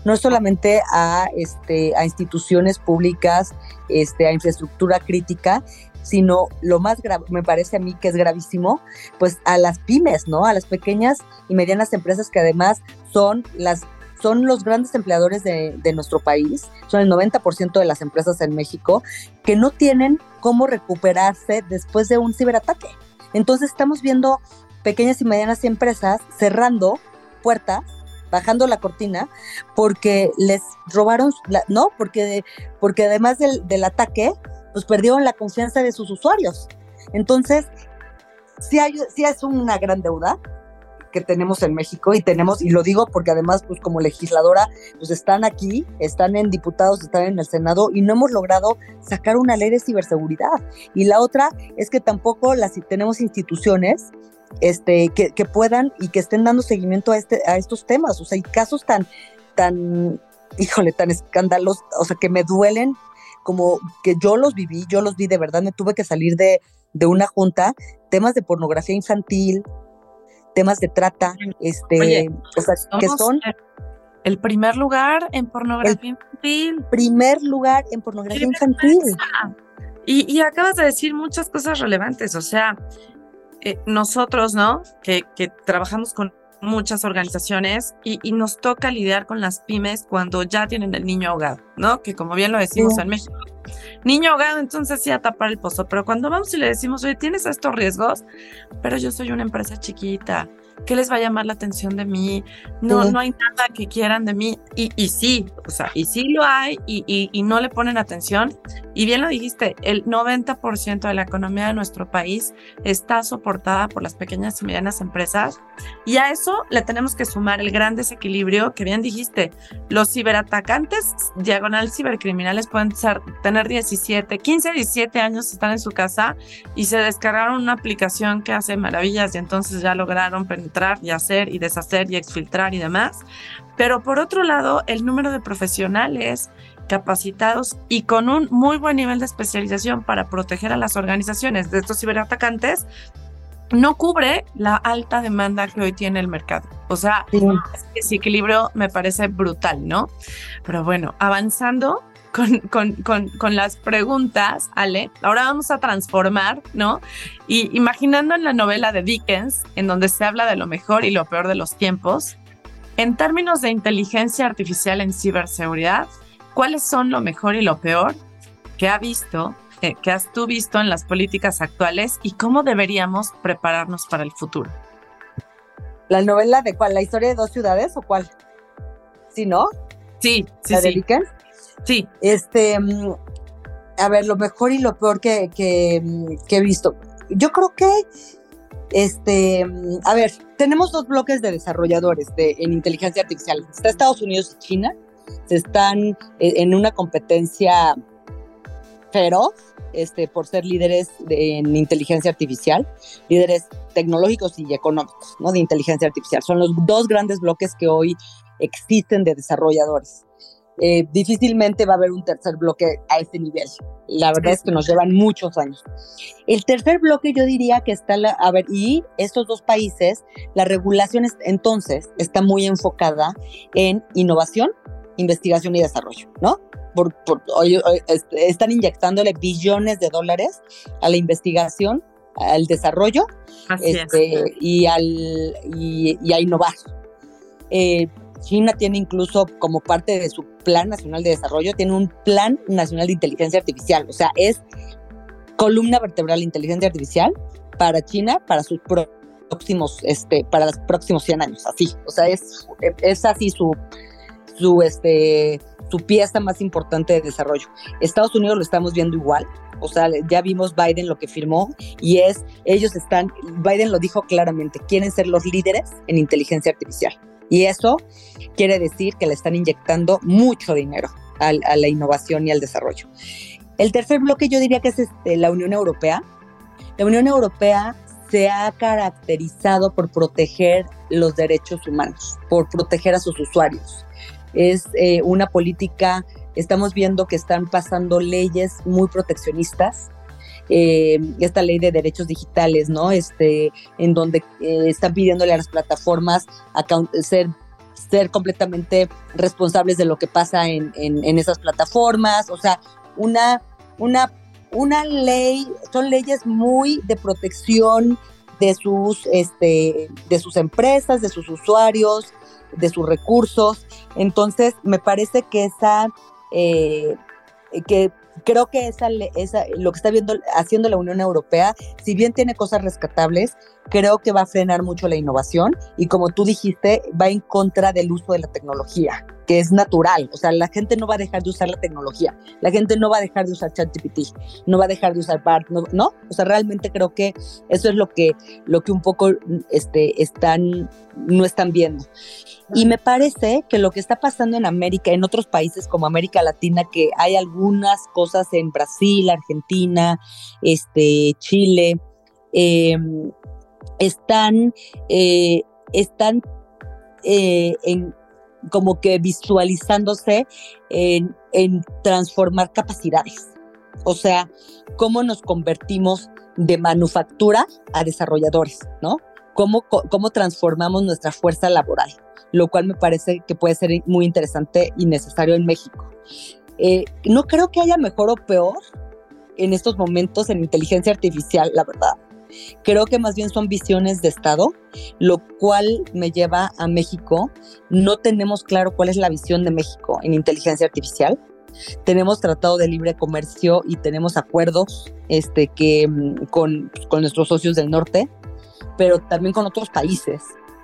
[0.06, 3.54] no solamente a, este, a instituciones públicas,
[3.90, 5.64] este, a infraestructura crítica,
[6.02, 8.82] sino lo más grave, me parece a mí que es gravísimo,
[9.20, 10.46] pues a las pymes, ¿no?
[10.46, 12.82] A las pequeñas y medianas empresas que además
[13.12, 13.86] son las
[14.24, 18.56] son los grandes empleadores de, de nuestro país, son el 90% de las empresas en
[18.56, 19.04] México,
[19.44, 22.88] que no tienen cómo recuperarse después de un ciberataque.
[23.34, 24.40] Entonces estamos viendo
[24.82, 27.00] pequeñas y medianas empresas cerrando
[27.42, 27.82] puertas
[28.32, 29.28] bajando la cortina
[29.76, 31.32] porque les robaron,
[31.68, 32.44] no, porque,
[32.80, 34.34] porque además del, del ataque,
[34.72, 36.68] pues perdieron la confianza de sus usuarios.
[37.12, 37.66] Entonces,
[38.60, 40.40] sí, hay, sí es una gran deuda
[41.14, 45.12] que tenemos en México y tenemos, y lo digo porque además, pues como legisladora, pues
[45.12, 49.56] están aquí, están en diputados, están en el Senado y no hemos logrado sacar una
[49.56, 50.62] ley de ciberseguridad.
[50.94, 54.12] Y la otra es que tampoco las tenemos instituciones
[54.60, 58.20] este, que, que, puedan y que estén dando seguimiento a, este, a estos temas.
[58.20, 59.08] O sea, hay casos tan,
[59.56, 60.20] tan,
[60.58, 62.96] híjole, tan escandalosos, o sea, que me duelen
[63.44, 66.60] como que yo los viví, yo los vi de verdad, me tuve que salir de,
[66.94, 67.74] de una junta,
[68.10, 69.64] temas de pornografía infantil,
[70.54, 73.40] temas de trata, este, o sea, que son...
[74.24, 76.82] El primer lugar en pornografía infantil.
[76.90, 79.00] Primer lugar en pornografía infantil.
[80.06, 82.78] Y, y, acabas de decir muchas cosas relevantes, o sea,
[83.62, 84.84] eh, nosotros, ¿no?
[85.02, 86.34] Que, que, trabajamos con
[86.64, 91.30] muchas organizaciones y, y, nos toca lidiar con las pymes cuando ya tienen el niño
[91.30, 92.02] ahogado, ¿no?
[92.02, 93.36] Que como bien lo decimos en México,
[94.04, 97.16] niño ahogado, entonces sí a tapar el pozo, pero cuando vamos y le decimos, oye,
[97.16, 98.24] tienes estos riesgos,
[98.82, 100.50] pero yo soy una empresa chiquita,
[100.86, 102.44] ¿qué les va a llamar la atención de mí?
[102.82, 104.60] No, no hay nada que quieran de mí.
[104.76, 107.98] Y, y sí, o sea, y sí lo hay y, y, y no le ponen
[107.98, 108.58] atención.
[108.94, 112.54] Y bien lo dijiste, el 90% de la economía de nuestro país
[112.84, 115.60] está soportada por las pequeñas y medianas empresas.
[116.06, 119.52] Y a eso le tenemos que sumar el gran desequilibrio que bien dijiste.
[119.90, 126.36] Los ciberatacantes, diagonal cibercriminales, pueden ser, tener 17, 15, 17 años, están en su casa
[126.76, 131.54] y se descargaron una aplicación que hace maravillas y entonces ya lograron entrar y hacer
[131.54, 133.20] y deshacer y exfiltrar y demás.
[133.78, 136.50] Pero por otro lado, el número de profesionales
[136.90, 141.80] capacitados y con un muy buen nivel de especialización para proteger a las organizaciones de
[141.80, 142.88] estos ciberatacantes
[143.72, 146.68] no cubre la alta demanda que hoy tiene el mercado.
[146.90, 147.26] O sea,
[147.96, 150.10] ese equilibrio me parece brutal, ¿no?
[150.64, 152.04] Pero bueno, avanzando,
[152.34, 155.12] con, con, con, con, las preguntas, Ale.
[155.22, 157.00] Ahora vamos a transformar, ¿no?
[157.48, 161.12] Y imaginando en la novela de Dickens, en donde se habla de lo mejor y
[161.12, 162.36] lo peor de los tiempos,
[162.98, 166.08] en términos de inteligencia artificial en ciberseguridad,
[166.56, 168.16] ¿cuáles son lo mejor y lo peor
[168.78, 173.32] que ha visto, eh, que has tú visto en las políticas actuales y cómo deberíamos
[173.44, 174.72] prepararnos para el futuro?
[176.10, 176.96] ¿La novela de cuál?
[176.96, 178.30] ¿La historia de dos ciudades o cuál?
[179.30, 179.68] ¿Sí, no?
[180.20, 180.88] Sí, sí, ¿La sí.
[180.88, 181.28] de Dickens?
[181.86, 182.08] Sí.
[182.22, 183.14] Este, mm,
[183.98, 186.96] a ver, lo mejor y lo peor que, mm, he visto.
[187.30, 187.92] Yo creo que,
[188.92, 193.66] este, mm, a ver, tenemos dos bloques de desarrolladores de, en inteligencia artificial.
[193.72, 194.96] Está Estados Unidos y China.
[195.46, 197.96] Se están eh, en una competencia
[199.12, 199.54] feroz
[199.94, 202.88] este, por ser líderes de, en inteligencia artificial,
[203.30, 205.52] líderes tecnológicos y económicos, ¿no?
[205.52, 206.42] De inteligencia artificial.
[206.42, 208.16] Son los dos grandes bloques que hoy
[208.60, 210.26] existen de desarrolladores
[210.82, 213.68] eh, difícilmente va a haber un tercer bloque a ese nivel.
[214.08, 215.84] La verdad es que nos llevan muchos años.
[216.48, 220.24] El tercer bloque yo diría que está, la, a ver, y estos dos países,
[220.56, 223.34] la regulación es, entonces está muy enfocada
[223.76, 224.72] en innovación,
[225.18, 226.60] investigación y desarrollo, ¿no?
[226.94, 227.14] por,
[228.08, 230.62] este, están inyectándole billones de dólares
[231.02, 232.04] a la investigación,
[232.36, 233.26] al desarrollo
[233.82, 235.04] este, y, al,
[235.76, 236.74] y, a innovar.
[237.70, 238.08] Eh,
[238.44, 243.08] China tiene incluso como parte de su Plan Nacional de Desarrollo, tiene un Plan Nacional
[243.08, 244.62] de Inteligencia Artificial, o sea, es
[245.58, 247.34] columna vertebral de inteligencia artificial
[247.78, 248.80] para China, para sus
[249.50, 252.68] próximos, este, para los próximos 100 años, así, o sea, es,
[253.02, 253.72] es así su,
[254.56, 257.68] su, este, su pieza más importante de desarrollo.
[258.02, 259.46] Estados Unidos lo estamos viendo igual,
[259.80, 261.70] o sea, ya vimos Biden lo que firmó
[262.02, 263.28] y es, ellos están,
[263.64, 267.14] Biden lo dijo claramente, quieren ser los líderes en inteligencia artificial.
[267.50, 267.98] Y eso
[268.56, 273.08] quiere decir que le están inyectando mucho dinero a, la innovación y al desarrollo.
[273.78, 276.24] El tercer bloque yo diría que es este, la Unión Europea.
[276.98, 277.96] La Unión Europea
[278.30, 284.06] se ha caracterizado por proteger los derechos humanos, por proteger a sus usuarios.
[284.54, 286.26] Es eh, una política,
[286.56, 290.10] estamos viendo que están pasando leyes muy proteccionistas,
[290.70, 293.12] eh, esta ley de derechos digitales, ¿no?
[293.12, 296.46] Este, en donde eh, están pidiéndole a las plataformas
[297.22, 297.50] ser,
[298.10, 302.80] ser completamente responsables de lo que pasa en, en, esas plataformas, o sea,
[303.18, 303.62] una,
[303.98, 304.32] una,
[304.72, 308.18] una ley, son leyes muy de protección
[308.60, 312.34] de sus, este, de sus empresas, de sus usuarios,
[312.78, 313.86] de sus recursos.
[314.16, 316.08] Entonces, me parece que esa,
[316.52, 317.16] eh,
[317.88, 318.12] que
[318.46, 322.56] creo que esa, esa, lo que está viendo, haciendo la Unión Europea, si bien tiene
[322.56, 323.58] cosas rescatables,
[323.90, 327.94] creo que va a frenar mucho la innovación y como tú dijiste, va en contra
[327.94, 330.30] del uso de la tecnología, que es natural.
[330.34, 333.10] O sea, la gente no va a dejar de usar la tecnología, la gente no
[333.10, 334.20] va a dejar de usar ChatGPT,
[334.66, 336.14] no va a dejar de usar BART, no.
[336.30, 337.34] O sea, realmente creo que
[337.70, 338.32] eso es lo que,
[338.66, 339.32] lo que un poco
[339.72, 342.06] este, están, no están viendo.
[342.74, 346.42] Y me parece que lo que está pasando en América, en otros países como América
[346.42, 350.20] Latina, que hay algunas cosas en Brasil, Argentina,
[350.62, 352.00] este, Chile,
[352.54, 352.98] eh,
[354.00, 354.74] están,
[355.10, 356.42] eh, están
[357.24, 358.14] eh, en,
[358.72, 360.48] como que visualizándose
[360.90, 361.36] en,
[362.04, 363.50] transformar capacidades.
[364.06, 364.50] O sea,
[364.98, 369.18] cómo nos convertimos de manufactura a desarrolladores, ¿no?
[369.54, 372.10] Cómo, cómo transformamos nuestra fuerza laboral,
[372.52, 376.10] lo cual me parece que puede ser muy interesante y necesario en México.
[376.80, 378.78] Eh, no creo que haya mejor o peor
[379.58, 382.14] en estos momentos en inteligencia artificial, la verdad.
[382.84, 384.74] Creo que más bien son visiones de Estado,
[385.20, 387.52] lo cual me lleva a México.
[387.90, 391.40] No tenemos claro cuál es la visión de México en inteligencia artificial.
[392.06, 397.76] Tenemos tratado de libre comercio y tenemos acuerdos este, que, mm, con, con nuestros socios
[397.76, 398.30] del norte,
[398.98, 400.42] pero también con otros países.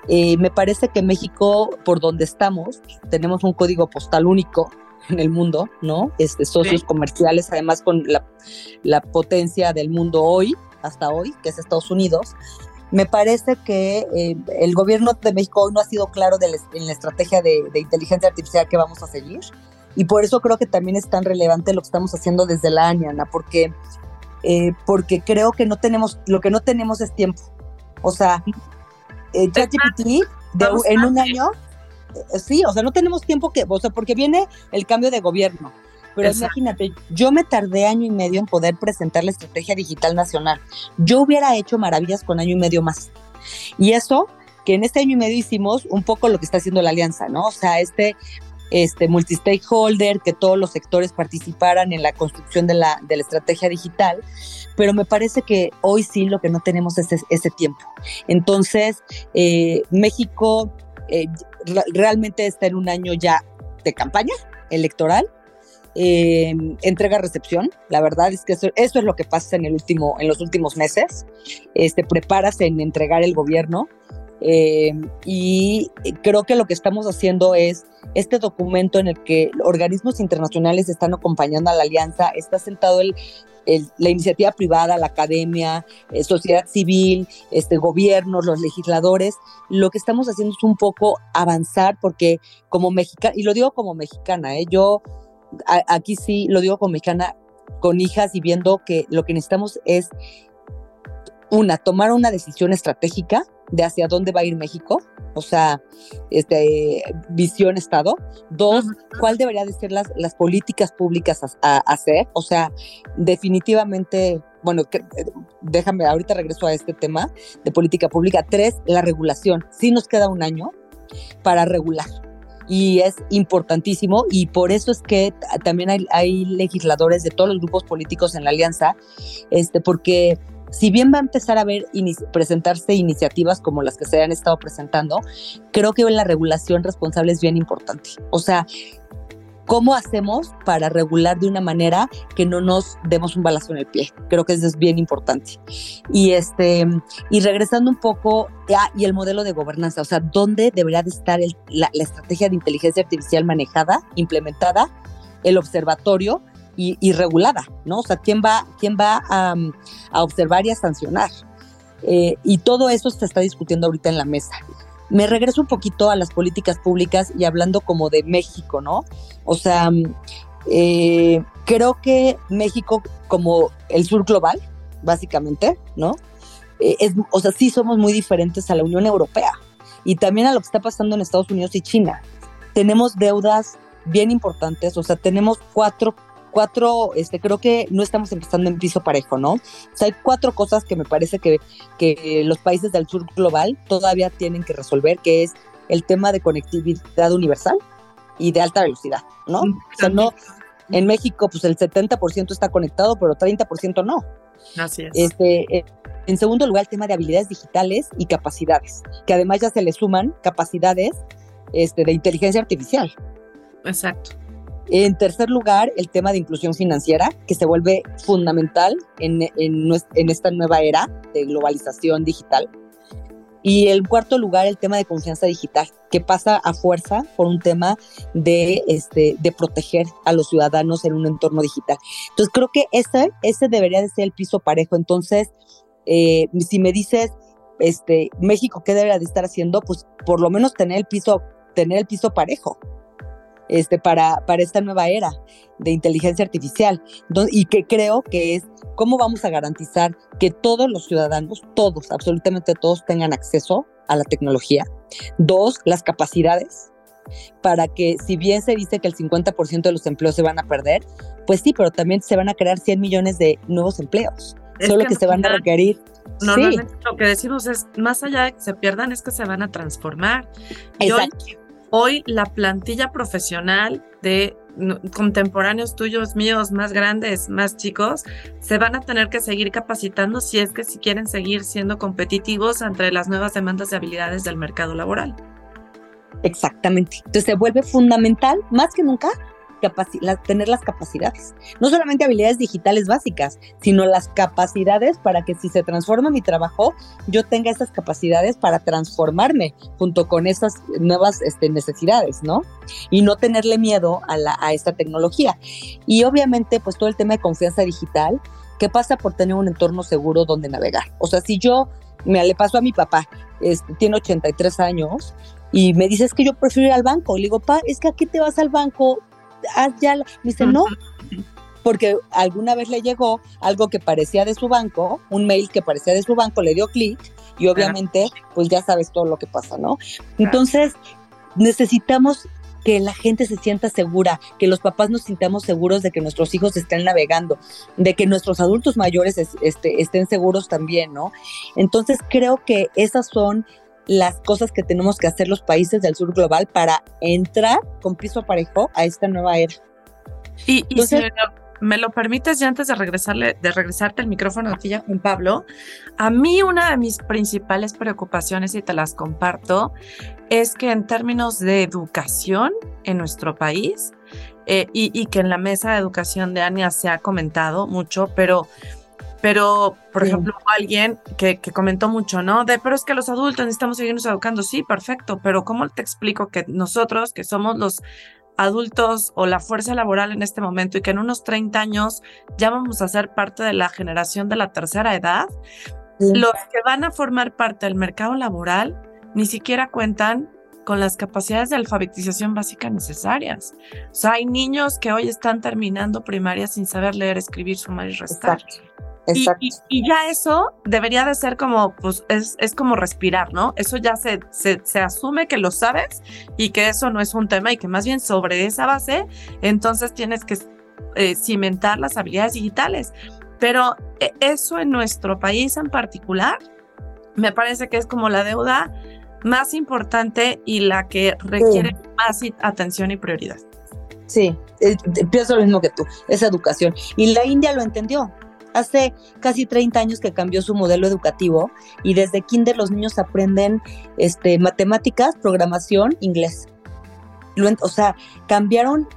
[0.07, 4.71] Eh, me parece que México, por donde estamos, tenemos un código postal único
[5.09, 6.11] en el mundo, ¿no?
[6.17, 8.25] Este, socios comerciales, además con la,
[8.83, 12.35] la, potencia del mundo hoy, hasta hoy, que es Estados Unidos,
[12.91, 16.91] me parece que eh, el gobierno de México hoy no ha sido claro en la
[16.91, 19.41] estrategia de, inteligencia artificial que vamos a seguir.
[19.95, 22.89] Y por eso creo que también es tan relevante lo que estamos haciendo desde la
[22.89, 23.73] ANIANA, porque,
[24.43, 27.41] eh, porque creo que no tenemos, lo que no tenemos es tiempo.
[28.01, 28.43] O sea,
[29.33, 30.25] eh, ChatGPT
[30.85, 31.51] en un año,
[32.33, 35.19] eh, sí, o sea, no tenemos tiempo que, o sea, porque viene el cambio de
[35.19, 35.71] gobierno
[36.15, 40.59] pero imagínate, yo me tardé año y medio en poder presentar la estrategia digital nacional.
[40.97, 43.09] Yo hubiera hecho maravillas con año y medio más.
[43.77, 44.27] Y eso,
[44.65, 47.29] que en este año y medio hicimos un poco lo que está haciendo la alianza,
[47.29, 47.45] ¿no?
[47.45, 48.15] O sea, este
[48.71, 53.69] este multi-stakeholder, que todos los sectores participaran en la construcción de la, de la estrategia
[53.69, 54.21] digital,
[54.75, 57.79] pero me parece que hoy sí lo que no tenemos es ese, tiempo.
[58.27, 59.03] Entonces,
[59.33, 60.71] eh, México
[61.09, 61.25] eh,
[61.93, 63.43] realmente está en un año ya
[63.83, 64.33] de campaña
[64.69, 65.29] electoral,
[65.95, 67.69] eh, entrega-recepción.
[67.89, 70.77] La verdad es que eso, es lo que pasa en, el último, en los últimos
[70.77, 71.25] meses.
[71.73, 73.87] Este, preparas en entregar el gobierno.
[74.41, 74.93] Eh,
[75.25, 75.91] y
[76.23, 77.85] creo que lo que estamos haciendo es
[78.15, 83.13] este documento en el que organismos internacionales están acompañando a la alianza, está sentado el,
[83.97, 89.35] la iniciativa privada, la academia, eh, sociedad civil, este, gobiernos, los legisladores.
[89.69, 93.93] Lo que estamos haciendo es un poco avanzar porque como mexicana, y lo digo como
[93.93, 94.65] mexicana, ¿eh?
[94.69, 95.01] yo
[95.65, 97.35] aquí sí lo digo con mexicana,
[97.79, 100.09] con hijas y viendo que lo que necesitamos es
[101.51, 105.01] una, tomar una decisión estratégica de hacia dónde va a ir México,
[105.35, 105.81] o sea,
[106.31, 108.15] este, visión Estado.
[108.49, 108.85] Dos,
[109.19, 112.71] cuál debería de ser las, las políticas públicas a, hacer, o sea,
[113.17, 114.83] definitivamente, bueno,
[115.61, 117.31] déjame, ahorita regreso a este tema
[117.63, 118.45] de política pública.
[118.49, 119.65] Tres, la regulación.
[119.71, 120.71] Sí nos queda un año
[121.43, 122.28] para regular
[122.69, 127.83] y es importantísimo y por eso es que también hay, legisladores de todos los grupos
[127.83, 128.95] políticos en la alianza,
[129.49, 130.37] este, porque
[130.71, 131.87] si bien va a empezar a ver
[132.31, 135.19] presentarse iniciativas como las que se han estado presentando,
[135.73, 138.11] creo que la regulación responsable es bien importante.
[138.29, 138.67] O sea,
[139.69, 143.85] ¿Cómo hacemos para regular de una manera que no nos demos un balazo en el
[143.85, 144.09] pie?
[144.27, 145.59] Creo que eso es bien importante.
[146.11, 146.87] Y este
[147.29, 148.47] y regresando un poco
[148.95, 153.03] y el modelo de gobernanza, o sea, ¿dónde debería de estar la, estrategia de inteligencia
[153.03, 154.89] artificial manejada, implementada,
[155.43, 156.41] el observatorio
[156.75, 157.99] y, regulada, ¿no?
[157.99, 159.53] O sea, ¿quién va, quién va a,
[160.13, 161.29] observar y a sancionar?
[162.01, 164.55] Eh, y todo eso se está discutiendo ahorita en la mesa
[165.09, 169.05] me regreso un poquito a las políticas públicas y hablando como de México, ¿no?
[169.45, 169.89] O sea,
[170.69, 174.59] eh, creo que México como el sur global,
[175.03, 176.15] básicamente, ¿no?
[176.79, 179.51] Eh, es, o sea, sí somos muy diferentes a la Unión Europea
[180.03, 182.21] y también a lo que está pasando en Estados Unidos y China.
[182.73, 186.15] Tenemos deudas bien importantes, o sea, tenemos cuatro
[186.51, 189.53] cuatro, este, creo que no estamos empezando en piso parejo, ¿no?
[189.53, 189.59] O
[189.93, 191.57] sea, hay cuatro cosas que me parece que,
[191.97, 195.53] que los países del sur global todavía tienen que resolver, que es
[195.87, 197.77] el tema de conectividad universal
[198.37, 199.61] y de alta velocidad, ¿no?
[199.61, 200.31] O sea, no,
[200.91, 204.23] en México, pues el 70% está conectado, pero 30% no.
[204.77, 205.11] Así es.
[205.13, 205.85] Este, eh,
[206.27, 209.91] en segundo lugar, el tema de habilidades digitales y capacidades, que además ya se le
[209.91, 211.11] suman capacidades
[211.73, 213.11] este, de inteligencia artificial.
[213.85, 214.31] Exacto.
[214.91, 219.41] En tercer lugar, el tema de inclusión financiera, que se vuelve fundamental en,
[220.13, 222.67] esta nueva era de globalización digital.
[223.61, 227.59] Y en cuarto lugar, el tema de confianza digital, que pasa a fuerza por un
[227.59, 227.97] tema
[228.33, 231.97] de, este, proteger a los ciudadanos en un entorno digital.
[232.31, 234.95] Entonces, creo que ese, ese debería de ser el piso parejo.
[234.95, 235.49] Entonces,
[236.07, 237.31] eh, si me dices,
[237.79, 239.81] este, México, ¿qué debería de estar haciendo?
[239.81, 241.43] Pues por lo menos tener el piso,
[241.75, 242.79] tener el piso parejo
[243.69, 245.31] este, para, para esta nueva era
[245.79, 247.01] de inteligencia artificial
[247.51, 248.63] y que creo que es
[248.95, 254.23] cómo vamos a garantizar que todos los ciudadanos, todos, absolutamente todos, tengan acceso a la
[254.23, 254.83] tecnología.
[255.37, 256.91] Dos, las capacidades
[257.61, 260.63] para que si bien se dice que el 50% de los empleos se van a
[260.63, 261.03] perder,
[261.45, 264.55] pues sí, pero también se van a crear 100 millones de nuevos empleos,
[264.85, 266.01] solo que, se van a requerir.
[266.41, 269.61] Normalmente lo que decimos es, más allá de que se pierdan, es que se van
[269.61, 270.49] a transformar.
[270.99, 271.45] Exacto.
[271.91, 274.55] Hoy la plantilla profesional de
[275.13, 278.23] contemporáneos tuyos, míos, más grandes, más chicos,
[278.59, 282.81] se van a tener que seguir capacitando si es que si quieren seguir siendo competitivos
[282.81, 285.35] entre las nuevas demandas de habilidades del mercado laboral.
[286.43, 287.17] Exactamente.
[287.17, 289.29] Entonces se vuelve fundamental, más que nunca,
[290.45, 291.55] tener las capacidades.
[291.79, 296.93] No solamente habilidades digitales básicas, sino las capacidades para que si se transforma mi trabajo,
[297.27, 302.61] yo tenga esas capacidades para transformarme junto con esas nuevas este, necesidades, ¿no?
[303.09, 305.57] Y no tenerle miedo a, la, a esta tecnología.
[306.05, 308.41] Y obviamente, pues todo el tema de confianza digital,
[308.79, 311.13] que pasa por tener un entorno seguro donde navegar.
[311.19, 311.89] O sea, si yo
[312.25, 313.27] me le paso a mi papá,
[313.97, 315.33] tiene 83 años,
[315.71, 317.37] y me dice, es que yo prefiero ir al banco.
[317.37, 319.19] Le digo, pa, es que aquí te vas al banco
[320.01, 320.85] ya, me dice, no,
[321.83, 326.13] porque alguna vez le llegó algo que parecía de su banco, un mail que parecía
[326.13, 327.19] de su banco, le dio clic
[327.57, 329.97] y obviamente, pues ya sabes todo lo que pasa, ¿no?
[330.37, 330.93] Entonces,
[331.55, 332.47] necesitamos
[332.83, 336.53] que la gente se sienta segura, que los papás nos sintamos seguros de que nuestros
[336.53, 337.57] hijos estén navegando,
[337.97, 341.31] de que nuestros adultos mayores este, estén seguros también, ¿no?
[341.75, 343.65] Entonces creo que esas son
[344.09, 348.43] las cosas que tenemos que hacer los países del sur global para entrar con piso
[348.43, 349.75] parejo a esta nueva era.
[350.65, 351.15] Y, si
[351.79, 355.19] me lo, permites ya antes de regresarle, de regresarte el micrófono a ti ya, Juan
[355.19, 355.63] Pablo,
[356.17, 359.93] a mí una de mis principales preocupaciones, y te las comparto,
[360.49, 364.11] es que en términos de educación en nuestro país,
[364.65, 368.27] eh, y, y, que en la mesa de educación de ANIA se ha comentado mucho,
[368.35, 368.67] pero
[369.41, 372.65] pero, por ejemplo, alguien que, comentó mucho, ¿no?
[372.65, 374.63] De, pero es que los adultos necesitamos seguirnos educando.
[374.63, 378.01] Sí, perfecto, pero ¿cómo te explico que nosotros, que somos los
[378.57, 382.21] adultos o la fuerza laboral en este momento y que en unos 30 años
[382.57, 385.47] ya vamos a ser parte de la generación de la tercera edad,
[386.19, 389.01] los que van a formar parte del mercado laboral
[389.33, 390.49] ni siquiera cuentan
[390.85, 393.73] con las capacidades de alfabetización básica necesarias.
[394.11, 398.13] O sea, hay niños que hoy están terminando primaria sin saber leer, escribir, sumar y
[398.13, 398.65] restar.
[399.89, 403.73] Y, ya eso debería de ser como, pues es, es como respirar, ¿no?
[403.75, 406.23] Eso ya se, se, se, asume que lo sabes
[406.57, 409.27] y que eso no es un tema y que más bien sobre esa base,
[409.61, 410.57] entonces tienes que
[411.15, 413.13] eh, cimentar las habilidades digitales.
[413.59, 416.57] Pero eh, eso en nuestro país en particular,
[417.35, 418.91] me parece que es como la deuda
[419.43, 423.57] más importante y la que requiere más atención y prioridad.
[424.27, 424.95] Sí, eh,
[425.31, 426.93] pienso lo mismo que tú, es educación.
[427.15, 428.31] Y la India lo entendió.
[428.79, 431.69] Hace casi 30 años que cambió su modelo educativo
[432.03, 433.81] y desde kinder los niños aprenden
[434.17, 436.67] este, matemáticas, programación, inglés.
[437.81, 438.15] o sea,
[438.47, 439.07] cambiaron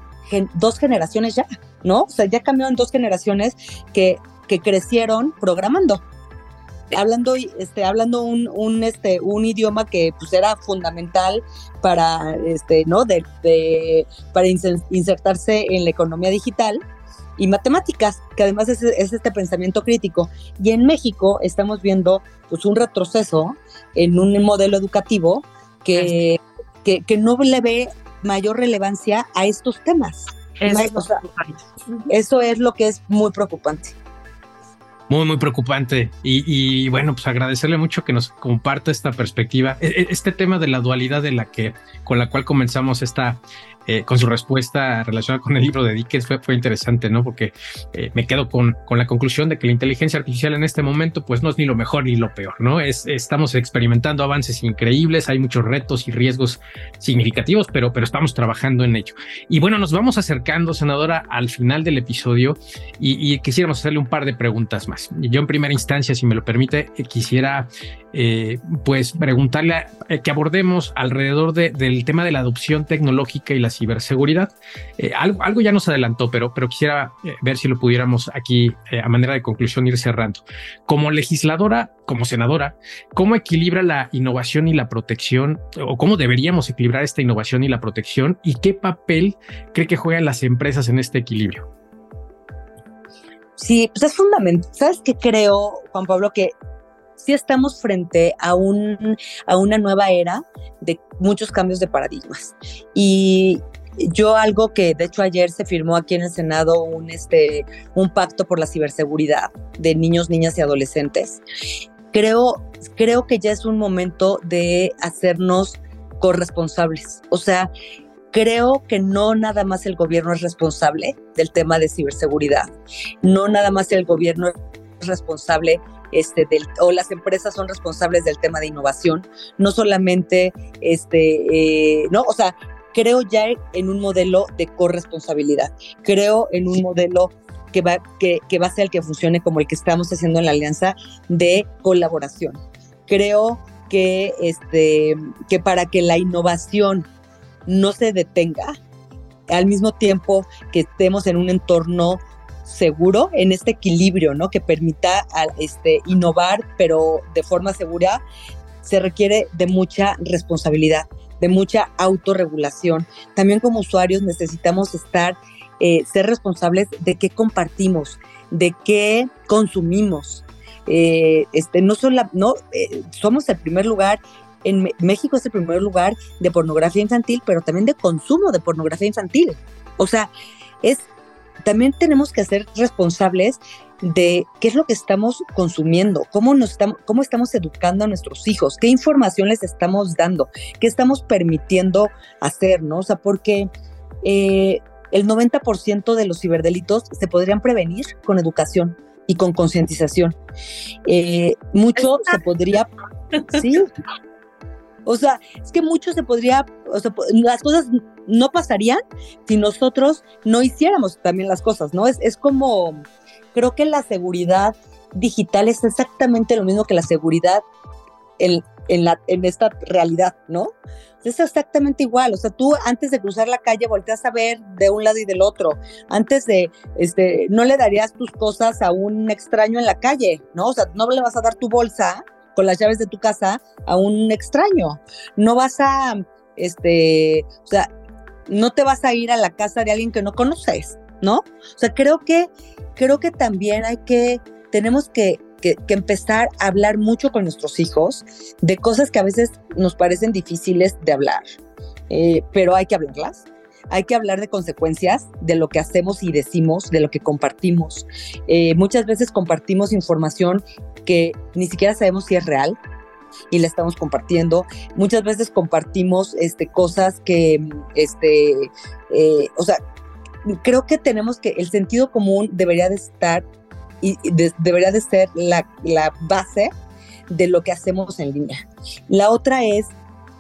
[0.55, 1.47] dos generaciones ya,
[1.85, 2.03] ¿no?
[2.03, 3.55] O sea, ya cambiaron dos generaciones
[3.93, 6.03] que, que crecieron programando
[6.97, 11.43] hablando este hablando un, un este un idioma que pues era fundamental
[11.81, 13.25] para este no de,
[14.33, 16.79] para insertarse en la economía digital
[17.43, 20.31] y matemáticas que además es, este pensamiento crítico
[20.63, 23.57] y en México estamos viendo pues un retroceso
[23.97, 25.43] en un modelo educativo
[25.83, 26.39] que,
[26.85, 27.89] que, que no le ve
[28.23, 30.27] mayor relevancia a estos temas.
[32.11, 33.97] eso es lo que es muy preocupante
[35.13, 36.11] muy, muy preocupante.
[36.23, 40.69] Y, bueno, pues agradecerle mucho que nos comparta esta perspectiva, e, e, este tema de
[40.69, 43.39] la dualidad de la que, con la cual comenzamos esta,
[43.87, 47.25] eh, con su respuesta relacionada con el libro de Dickens fue, fue interesante, ¿no?
[47.25, 47.53] Porque
[47.93, 51.25] eh, me quedo con, con la conclusión de que la inteligencia artificial en este momento
[51.25, 52.81] pues no es ni lo mejor ni lo peor, ¿no?
[52.81, 56.61] Es, estamos experimentando avances increíbles, hay muchos retos y riesgos
[56.99, 59.15] significativos, pero, pero estamos trabajando en ello.
[59.49, 62.57] Y bueno, nos vamos acercando, senadora, al final del episodio
[63.01, 65.11] y, y quisiéramos hacerle un par de preguntas más.
[65.19, 67.69] Yo en primera instancia, si me lo permite, eh, quisiera
[68.85, 69.87] pues preguntarle
[70.23, 74.51] que abordemos alrededor del tema de la adopción tecnológica y la ciberseguridad.
[74.99, 77.13] Eh, algo, algo, ya nos adelantó, pero, pero quisiera
[77.43, 80.45] ver si lo pudiéramos aquí a manera de conclusión ir cerrando.
[80.87, 82.77] Como legisladora, como senadora,
[83.15, 87.81] ¿cómo equilibra la innovación y la protección o cómo deberíamos equilibrar esta innovación y la
[87.81, 89.37] protección y qué papel
[89.75, 91.73] cree que juegan las empresas en este equilibrio?
[93.57, 94.71] Sí, pues es fundamental.
[94.75, 96.33] ¿Sabes qué creo, Juan Pablo?
[96.35, 96.51] Que
[97.25, 99.17] sí estamos frente a, un,
[99.47, 100.43] a una nueva era
[100.81, 102.55] de muchos cambios de paradigmas.
[102.95, 103.61] Y
[103.97, 107.65] yo algo que de hecho ayer se firmó aquí en el Senado un, este,
[107.95, 111.41] un pacto por la ciberseguridad de niños, niñas y adolescentes.
[112.13, 112.63] Creo,
[112.97, 115.75] creo que ya es un momento de hacernos
[116.19, 117.23] corresponsables.
[117.31, 117.71] O sea,
[118.33, 122.65] creo que no nada más el gobierno es responsable del tema de ciberseguridad,
[123.23, 124.53] no nada más el gobierno
[125.07, 125.81] responsable
[126.13, 129.27] este, del, o las empresas son responsables del tema de innovación,
[129.59, 132.55] no solamente, este, eh, no, o sea,
[132.95, 135.73] creo ya en un modelo de corresponsabilidad,
[136.03, 137.31] creo en un modelo
[137.73, 140.39] que va, que, que va a ser el que funcione como el que estamos haciendo
[140.39, 140.95] en la alianza
[141.29, 142.53] de colaboración.
[143.07, 145.17] Creo que, este,
[145.49, 147.07] que para que la innovación
[147.67, 148.75] no se detenga,
[149.49, 152.19] al mismo tiempo que estemos en un entorno
[152.73, 154.51] seguro, en este equilibrio, ¿no?
[154.51, 155.27] Que permita
[155.59, 158.23] este, innovar, pero de forma segura,
[158.81, 161.07] se requiere de mucha responsabilidad,
[161.41, 163.07] de mucha autorregulación.
[163.35, 165.37] También como usuarios necesitamos estar,
[165.81, 168.19] eh, ser responsables de qué compartimos,
[168.51, 170.45] de qué consumimos.
[170.87, 174.19] Eh, este, no solo, no, eh, somos el primer lugar
[174.65, 179.09] en México es el primer lugar de pornografía infantil, pero también de consumo de pornografía
[179.09, 179.57] infantil.
[179.97, 180.31] O sea,
[180.83, 180.99] es
[181.65, 183.59] también tenemos que ser responsables
[184.03, 188.47] de qué es lo que estamos consumiendo, cómo, nos estamos, cómo estamos educando a nuestros
[188.49, 190.49] hijos, qué información les estamos dando,
[190.81, 192.09] qué estamos permitiendo
[192.41, 192.99] hacer, ¿no?
[192.99, 193.69] O sea, porque
[194.25, 194.81] eh,
[195.13, 198.97] el 90% de los ciberdelitos se podrían prevenir con educación
[199.27, 200.35] y con concientización.
[201.07, 202.89] Eh, mucho se podría,
[203.61, 203.85] sí,
[205.05, 206.99] o sea, es que mucho se podría, o
[207.33, 207.87] las cosas
[208.27, 209.01] no pasarían
[209.47, 212.07] si nosotros no hiciéramos también las cosas, ¿no?
[212.07, 213.03] Es, es como,
[213.55, 214.77] creo que la seguridad
[215.15, 217.61] digital es exactamente lo mismo que la seguridad
[218.39, 220.69] en, en, la, en esta realidad, ¿no?
[221.25, 224.91] Es exactamente igual, o sea, tú antes de cruzar la calle volteas a ver de
[224.91, 225.79] un lado y del otro,
[226.09, 230.69] antes de, este, no le darías tus cosas a un extraño en la calle, ¿no?
[230.69, 232.25] O sea, no le vas a dar tu bolsa
[232.55, 235.01] con las llaves de tu casa a un extraño.
[235.37, 236.15] No vas a,
[236.57, 237.89] este, o sea,
[238.49, 241.39] no te vas a ir a la casa de alguien que no conoces, ¿no?
[241.39, 242.49] O sea, creo que,
[242.95, 244.41] creo que también hay que,
[244.71, 248.25] tenemos que, que, empezar a hablar mucho con nuestros hijos
[248.61, 251.43] de cosas que a veces nos parecen difíciles de hablar,
[252.11, 253.45] eh, pero hay que hablarlas.
[253.91, 258.07] Hay que hablar de consecuencias de lo que hacemos y decimos, de lo que compartimos.
[258.47, 260.63] Eh, muchas veces compartimos información
[261.05, 262.79] que ni siquiera sabemos si es real
[263.51, 264.67] y la estamos compartiendo.
[264.97, 267.61] Muchas veces compartimos este, cosas que,
[267.95, 268.53] este,
[269.11, 269.77] eh, o sea,
[270.63, 273.45] creo que tenemos que, el sentido común debería de estar
[274.01, 274.19] y
[274.59, 276.71] debería de ser la, la base
[277.29, 278.69] de lo que hacemos en línea.
[279.09, 279.87] La otra es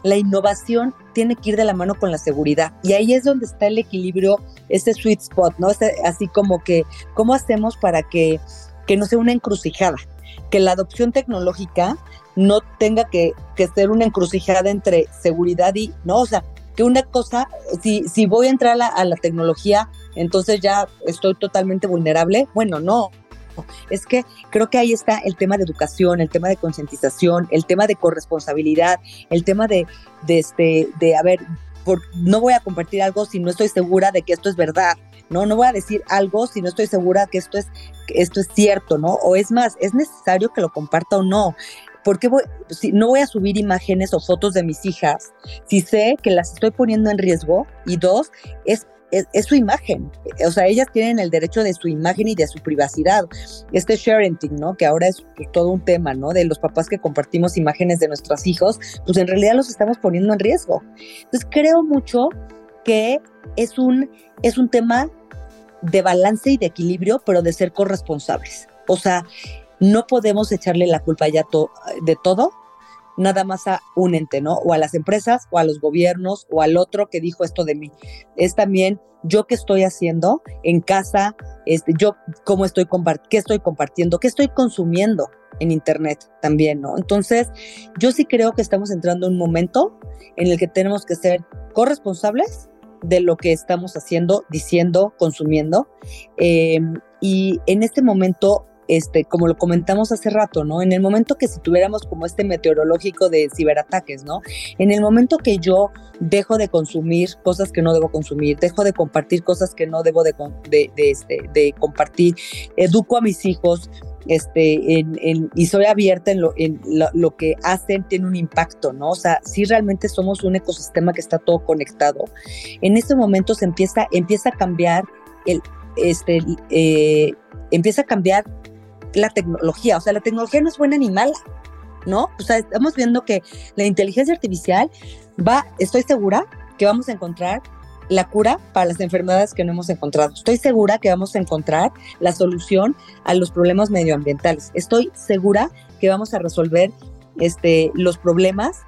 [0.02, 2.72] la innovación tiene que ir de la mano con la seguridad.
[2.82, 4.38] Y ahí es donde está el equilibrio,
[4.68, 5.68] este sweet spot, ¿no?
[6.04, 6.84] así como que,
[7.14, 8.40] ¿cómo hacemos para que,
[8.86, 9.96] que no sea una encrucijada?
[10.52, 11.96] Que la adopción tecnológica
[12.36, 16.44] no tenga que, que ser una encrucijada entre seguridad y, no, o sea,
[16.76, 17.48] que una cosa,
[17.82, 22.46] si, si voy a entrar a la tecnología, entonces ya estoy totalmente vulnerable.
[22.54, 23.10] Bueno, no,
[23.90, 27.66] es que creo que ahí está el tema de educación, el tema de concientización, el
[27.66, 29.00] tema de corresponsabilidad,
[29.30, 29.86] el tema de,
[30.22, 31.40] de este, de, a ver,
[32.14, 34.96] no voy a compartir algo si no estoy segura de que esto es verdad,
[35.32, 35.46] ¿no?
[35.46, 37.66] No voy a decir algo si no estoy segura que esto es,
[38.06, 39.14] que esto es cierto, ¿no?
[39.22, 41.54] O es más, es necesario que lo comparta o no.
[42.04, 45.32] porque voy, si no voy a subir imágenes o fotos de mis hijas
[45.66, 47.66] si sé que las estoy poniendo en riesgo?
[47.86, 48.30] Y dos,
[48.64, 50.10] es es, su imagen.
[50.46, 53.24] O sea, ellas tienen el derecho de su imagen y de su privacidad.
[53.72, 54.74] Este sharenting, ¿no?
[54.74, 56.30] Que ahora es todo un tema, ¿no?
[56.30, 60.32] De los papás que compartimos imágenes de nuestros hijos, pues en realidad los estamos poniendo
[60.32, 60.82] en riesgo.
[60.96, 62.28] Entonces creo mucho
[62.84, 63.20] que
[63.56, 64.10] es un,
[64.42, 65.10] es un tema
[65.82, 68.68] de balance y de equilibrio, pero de ser corresponsables.
[68.88, 69.24] O sea,
[69.80, 71.44] no podemos echarle la culpa ya
[72.02, 72.52] de todo
[73.16, 74.54] nada más a un ente, ¿no?
[74.54, 77.74] O a las empresas, o a los gobiernos, o al otro que dijo esto de
[77.74, 77.92] mí.
[78.36, 82.86] Es también yo qué estoy haciendo en casa, este, yo cómo estoy
[83.28, 85.30] qué estoy compartiendo, qué estoy consumiendo
[85.60, 86.96] en internet también, ¿no?
[86.96, 87.48] Entonces,
[87.98, 89.98] yo sí creo que estamos entrando en un momento
[90.36, 92.68] en el que tenemos que ser corresponsables
[93.02, 95.88] de lo que estamos haciendo, diciendo, consumiendo.
[96.38, 96.80] Eh,
[97.20, 100.82] y en este momento este, como lo comentamos hace rato, ¿no?
[100.82, 104.40] En el momento que si tuviéramos como este meteorológico de ciberataques, ¿no?
[104.78, 105.90] En el momento que yo
[106.20, 110.22] dejo de consumir cosas que no debo consumir, dejo de compartir cosas que no debo
[110.24, 110.34] de,
[110.96, 112.34] este, de compartir,
[112.76, 113.88] educo a mis hijos,
[114.26, 119.10] este, en, y soy abierta en, lo, que hacen, tiene un impacto, ¿no?
[119.10, 122.24] O sea, si realmente somos un ecosistema que está todo conectado,
[122.80, 125.04] en este momento empieza, empieza a cambiar
[125.96, 127.32] este, eh,
[127.70, 128.44] empieza a cambiar
[129.14, 129.96] la tecnología.
[129.96, 131.34] O sea, la tecnología no es buena ni mala,
[132.06, 132.30] ¿no?
[132.38, 133.42] O sea, estamos viendo que
[133.76, 134.90] la inteligencia artificial
[135.46, 136.46] va, estoy segura
[136.78, 137.62] que vamos a encontrar
[138.08, 140.32] la cura para las enfermedades que no hemos encontrado.
[140.34, 144.70] Estoy segura que vamos a encontrar la solución a los problemas medioambientales.
[144.74, 146.90] Estoy segura que vamos a resolver
[147.40, 148.82] este, los problemas,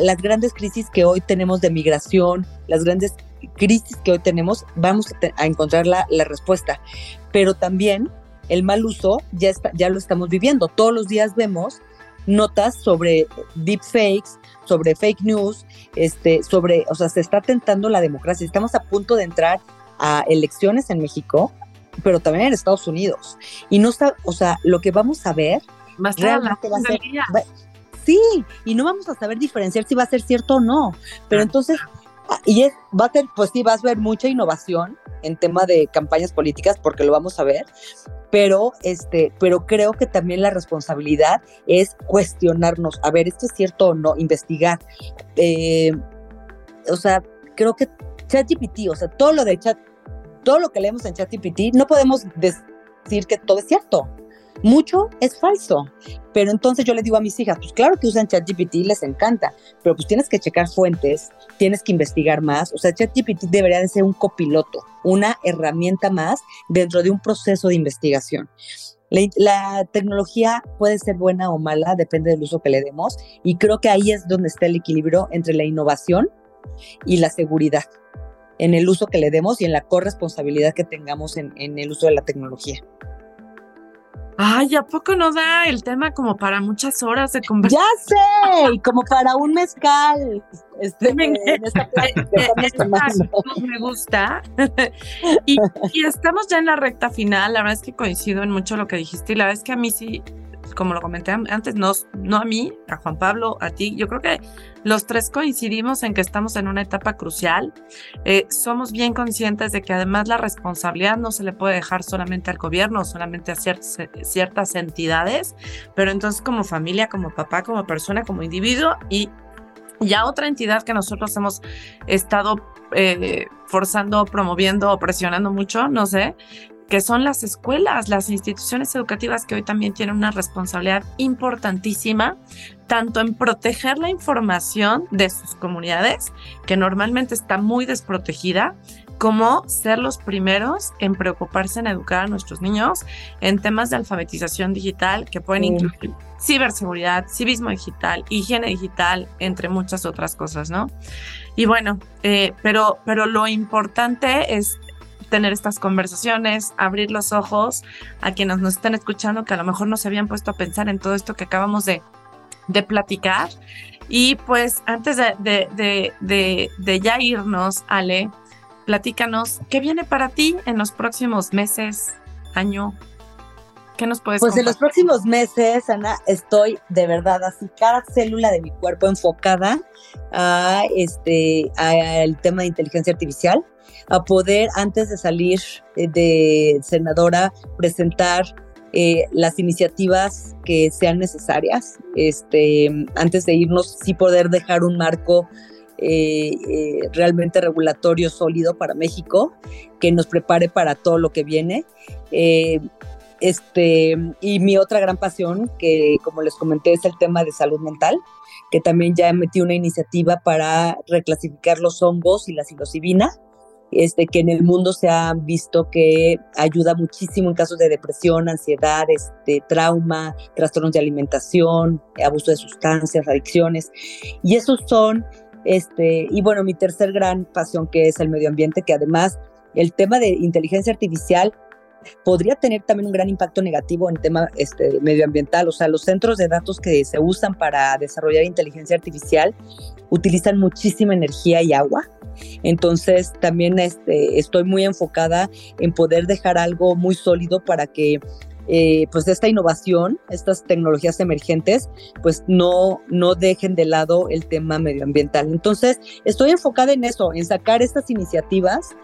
[0.00, 3.14] las grandes crisis que hoy tenemos de migración, las grandes
[3.56, 6.80] crisis que hoy tenemos, vamos a, encontrar la, respuesta.
[7.32, 8.10] Pero también
[8.48, 10.68] el mal uso ya, está, ya lo estamos viviendo.
[10.68, 11.80] Todos los días vemos
[12.26, 15.64] notas sobre deepfakes, sobre fake news,
[15.94, 18.44] este, sobre, o sea, se está tentando la democracia.
[18.44, 19.60] Estamos a punto de entrar
[19.98, 21.52] a elecciones en México,
[22.02, 23.38] pero también en Estados Unidos.
[23.70, 25.62] Y no está, o sea, lo que vamos a ver
[25.96, 27.00] Más realmente va a ser.
[28.04, 28.20] sí,
[28.64, 30.92] y no vamos a saber diferenciar si va a ser cierto o no.
[31.28, 31.78] Pero entonces,
[32.28, 35.66] ah, y es, va a ser, pues sí, vas a ver mucha innovación en tema
[35.66, 37.64] de campañas políticas, porque lo vamos a ver,
[38.30, 43.88] pero, este, pero creo que también la responsabilidad es cuestionarnos, a ver, esto es cierto
[43.88, 44.78] o no, investigar.
[45.36, 45.92] Eh,
[46.90, 47.22] o sea,
[47.56, 47.88] creo que
[48.28, 49.78] ChatGPT, o sea, todo lo de chat,
[50.44, 54.08] todo lo que leemos en ChatGPT, no podemos decir que todo es cierto
[54.62, 55.86] mucho es falso.
[56.32, 59.54] Pero entonces yo le digo a mis hijas, pues claro que usan ChatGPT les encanta,
[59.82, 62.72] pero pues tienes que checar fuentes, tienes que investigar más.
[62.74, 67.68] O sea, ChatGPT debería de ser un copiloto, una herramienta más dentro de un proceso
[67.68, 68.50] de investigación.
[69.36, 73.80] La, tecnología puede ser buena o mala, depende del uso que le demos, y creo
[73.80, 76.28] que ahí es donde está el equilibrio entre la innovación
[77.04, 77.84] y la seguridad,
[78.58, 82.06] en el uso que le demos y en la corresponsabilidad que tengamos en el uso
[82.06, 82.82] de la tecnología.
[84.38, 87.82] Ay, ¿a poco no da el tema como para muchas horas de conversación?
[88.08, 90.44] Ya sé, y como para un mezcal.
[90.80, 91.58] Este, me, me
[93.78, 94.42] gusta.
[95.46, 95.56] y,
[95.92, 97.54] y, estamos ya en la recta final.
[97.54, 99.72] La verdad es que coincido en mucho lo que dijiste y la verdad es que
[99.72, 100.22] a mí sí
[100.74, 104.20] como lo comenté antes, no, no a mí, a Juan Pablo, a ti, yo creo
[104.20, 104.40] que
[104.84, 107.74] los tres coincidimos en que estamos en una etapa crucial.
[108.24, 112.50] Eh, somos bien conscientes de que además la responsabilidad no se le puede dejar solamente
[112.50, 115.54] al gobierno, solamente a ciertas, ciertas entidades,
[115.94, 119.30] pero entonces como familia, como papá, como persona, como individuo y
[120.00, 121.62] ya otra entidad que nosotros hemos
[122.06, 122.56] estado
[122.92, 126.36] eh, forzando, promoviendo o presionando mucho, no sé,
[126.88, 132.36] que son las escuelas, las instituciones educativas que hoy también tienen una responsabilidad importantísima,
[132.86, 136.32] tanto en proteger la información de sus comunidades,
[136.66, 138.74] que normalmente está muy desprotegida,
[139.18, 143.00] como ser los primeros en preocuparse en educar a nuestros niños
[143.40, 150.04] en temas de alfabetización digital que pueden incluir ciberseguridad, civismo digital, higiene digital, entre muchas
[150.04, 150.90] otras cosas, ¿no?
[151.56, 154.78] Y bueno, eh, pero, pero lo importante es
[155.28, 157.82] tener estas conversaciones, abrir los ojos
[158.20, 160.88] a quienes nos estén escuchando que a lo mejor no se habían puesto a pensar
[160.88, 162.02] en todo esto que acabamos de,
[162.68, 163.48] de platicar.
[164.08, 168.30] Y pues antes de, de, de, ya irnos, Ale,
[168.84, 172.14] platícanos, ¿qué viene para ti en los próximos meses,
[172.54, 172.94] año?
[173.96, 178.50] ¿Qué nos puedes Pues en los próximos meses, Ana, estoy de verdad así, cada célula
[178.50, 179.80] de mi cuerpo enfocada
[180.32, 183.64] a este, al tema de inteligencia artificial
[184.08, 185.60] a poder, antes de salir
[185.96, 188.44] eh, de senadora, presentar
[188.92, 191.98] eh, las iniciativas que sean necesarias.
[192.14, 195.48] Este, antes de irnos, sí poder dejar un marco
[195.98, 199.54] eh, realmente regulatorio sólido para México,
[200.00, 201.84] que nos prepare para todo lo que viene.
[203.40, 207.80] Este, y mi otra gran pasión, que como les comenté, es el tema de salud
[207.80, 208.16] mental,
[208.70, 213.30] que también ya metí una iniciativa para reclasificar los hongos y la psilocibina
[213.92, 218.48] este, que en el mundo se ha visto que ayuda muchísimo en casos de depresión,
[218.48, 223.90] ansiedad, este, trauma, trastornos de alimentación, abuso de sustancias, adicciones.
[224.42, 225.24] Y esos son,
[225.64, 229.38] este, y bueno, mi tercer gran pasión que es el medio ambiente, que además
[229.74, 231.52] el tema de inteligencia artificial
[232.24, 235.68] podría tener también un gran impacto negativo en tema este, medioambiental.
[235.68, 239.54] O sea, los centros de datos que se usan para desarrollar inteligencia artificial
[240.10, 242.02] utilizan muchísima energía y agua.
[242.62, 245.50] Entonces, también este, estoy muy enfocada
[245.80, 248.20] en poder dejar algo muy sólido para que
[248.68, 251.88] eh, pues esta innovación, estas tecnologías emergentes,
[252.22, 255.46] pues no, no dejen de lado el tema medioambiental.
[255.48, 258.96] Entonces, estoy enfocada en eso, en sacar estas iniciativas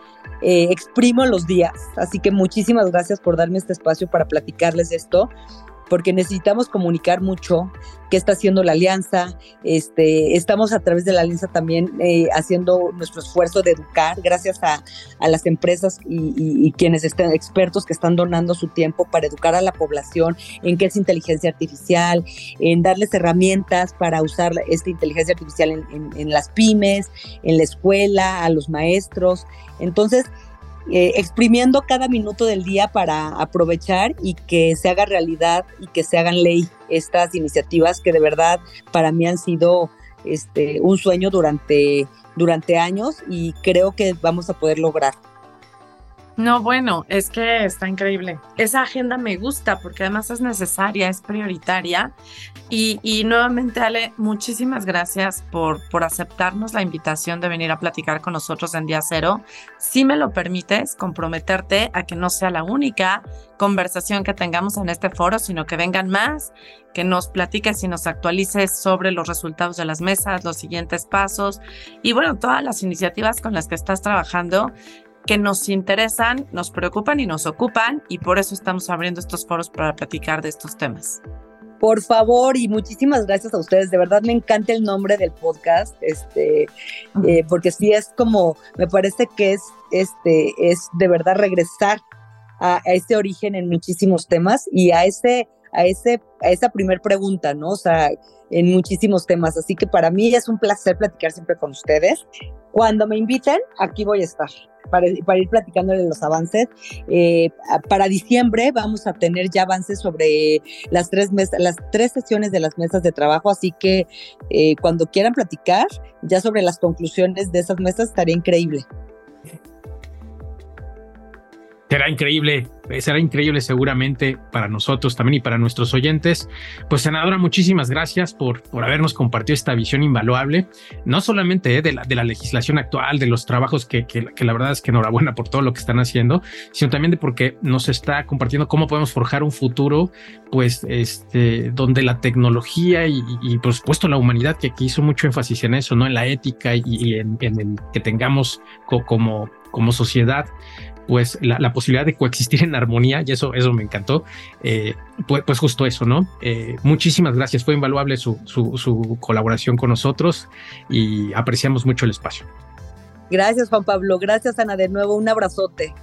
[0.42, 1.72] eh, exprimo los días.
[1.96, 5.28] Así que muchísimas gracias por darme este espacio para platicarles esto
[5.92, 7.70] porque necesitamos comunicar mucho
[8.10, 9.38] qué está haciendo la alianza.
[9.62, 14.58] Este, estamos a través de la alianza también eh, haciendo nuestro esfuerzo de educar, gracias
[14.62, 14.82] a,
[15.28, 19.72] las empresas y, quienes estén expertos que están donando su tiempo para educar a la
[19.72, 22.24] población en qué es inteligencia artificial,
[22.58, 27.10] en darles herramientas para usar esta inteligencia artificial en, en las pymes,
[27.42, 29.46] en la escuela, a los maestros.
[29.82, 30.26] Entonces,
[30.90, 36.02] eh, exprimiendo cada minuto del día para aprovechar y que se haga realidad y que
[36.02, 38.58] se hagan ley estas iniciativas que de verdad
[38.90, 39.90] para mí han sido
[40.24, 45.14] este, un sueño durante, durante años y creo que vamos a poder lograr.
[46.36, 48.38] No, bueno, es que está increíble.
[48.56, 52.12] Esa agenda me gusta porque además es necesaria, es prioritaria.
[52.70, 58.32] Y, nuevamente, Ale, muchísimas gracias por, por aceptarnos la invitación de venir a platicar con
[58.32, 59.42] nosotros en Día Cero.
[59.78, 63.22] Si me lo permites, comprometerte a que no sea la única
[63.58, 66.52] conversación que tengamos en este foro, sino que vengan más,
[66.92, 71.60] que nos platiques y nos actualices sobre los resultados de las mesas, los siguientes pasos
[72.02, 74.72] y bueno, todas las iniciativas con las que estás trabajando
[75.26, 79.70] que nos interesan, nos preocupan y nos ocupan y por eso estamos abriendo estos foros
[79.70, 81.22] para platicar de estos temas.
[81.78, 83.90] Por favor y muchísimas gracias a ustedes.
[83.90, 86.66] De verdad me encanta el nombre del podcast, este,
[87.26, 91.98] eh, porque sí es como, me parece que es, este, es de verdad regresar
[92.60, 97.52] a, ese origen en muchísimos temas y a ese, a ese, a esa primer pregunta,
[97.52, 97.70] ¿no?
[97.70, 98.10] O sea,
[98.50, 99.56] en muchísimos temas.
[99.58, 102.24] Así que para mí es un placer platicar siempre con ustedes.
[102.70, 104.48] Cuando me inviten, aquí voy a estar
[104.90, 106.68] para, ir platicándole los avances.
[107.08, 107.50] Eh,
[107.88, 112.60] para diciembre vamos a tener ya avances sobre las tres, mesas, las tres sesiones de
[112.60, 114.06] las mesas de trabajo, así que
[114.50, 115.86] eh, cuando quieran platicar
[116.22, 118.84] ya sobre las conclusiones de esas mesas estaría increíble.
[121.92, 126.48] Será increíble, eh, será increíble seguramente para nosotros también y para nuestros oyentes.
[126.88, 130.68] Pues senadora, muchísimas gracias por, por habernos compartido esta visión invaluable,
[131.04, 134.54] no solamente eh, de, la, de la legislación actual, de los trabajos que, que, la
[134.54, 136.40] verdad es que enhorabuena por todo lo que están haciendo,
[136.72, 140.10] sino también de porque nos está compartiendo cómo podemos forjar un futuro,
[140.50, 145.26] pues, este, donde la tecnología y, y por supuesto la humanidad, que, aquí hizo mucho
[145.26, 146.06] énfasis en eso, ¿no?
[146.06, 150.46] En la ética y, en, en, que tengamos como, como sociedad
[151.06, 154.24] pues la, posibilidad de coexistir en armonía y eso, eso me encantó.
[154.62, 154.94] Eh,
[155.26, 156.26] pues, pues, justo eso, ¿no?
[156.40, 160.48] Eh, muchísimas gracias, fue invaluable su, su, colaboración con nosotros
[160.88, 162.46] y apreciamos mucho el espacio.
[163.30, 165.94] Gracias Juan Pablo, gracias Ana de nuevo, un abrazote.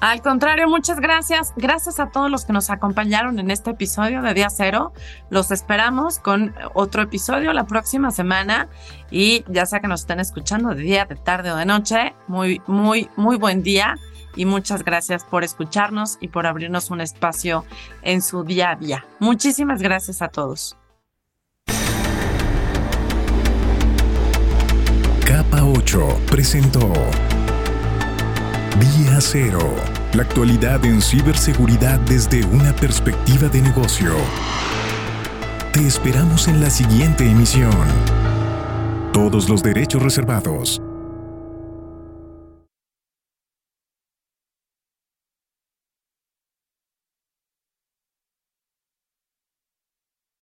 [0.00, 1.52] Al contrario, muchas gracias.
[1.56, 4.92] Gracias a todos los que nos acompañaron en este episodio de Día Cero.
[5.28, 8.68] Los esperamos con otro episodio la próxima semana
[9.10, 12.62] y ya sea que nos estén escuchando de día, de tarde o de noche, muy,
[12.68, 13.96] muy, muy buen día
[14.36, 17.64] y muchas gracias por escucharnos y por abrirnos un espacio
[18.02, 19.06] en su día a día.
[19.18, 20.76] Muchísimas gracias a todos.
[25.26, 26.92] Capa 8 presentó
[28.80, 29.74] Día Cero.
[30.14, 34.14] La actualidad en ciberseguridad desde una perspectiva de negocio.
[35.72, 37.72] Te esperamos en la siguiente emisión.
[39.12, 40.80] Todos los derechos reservados.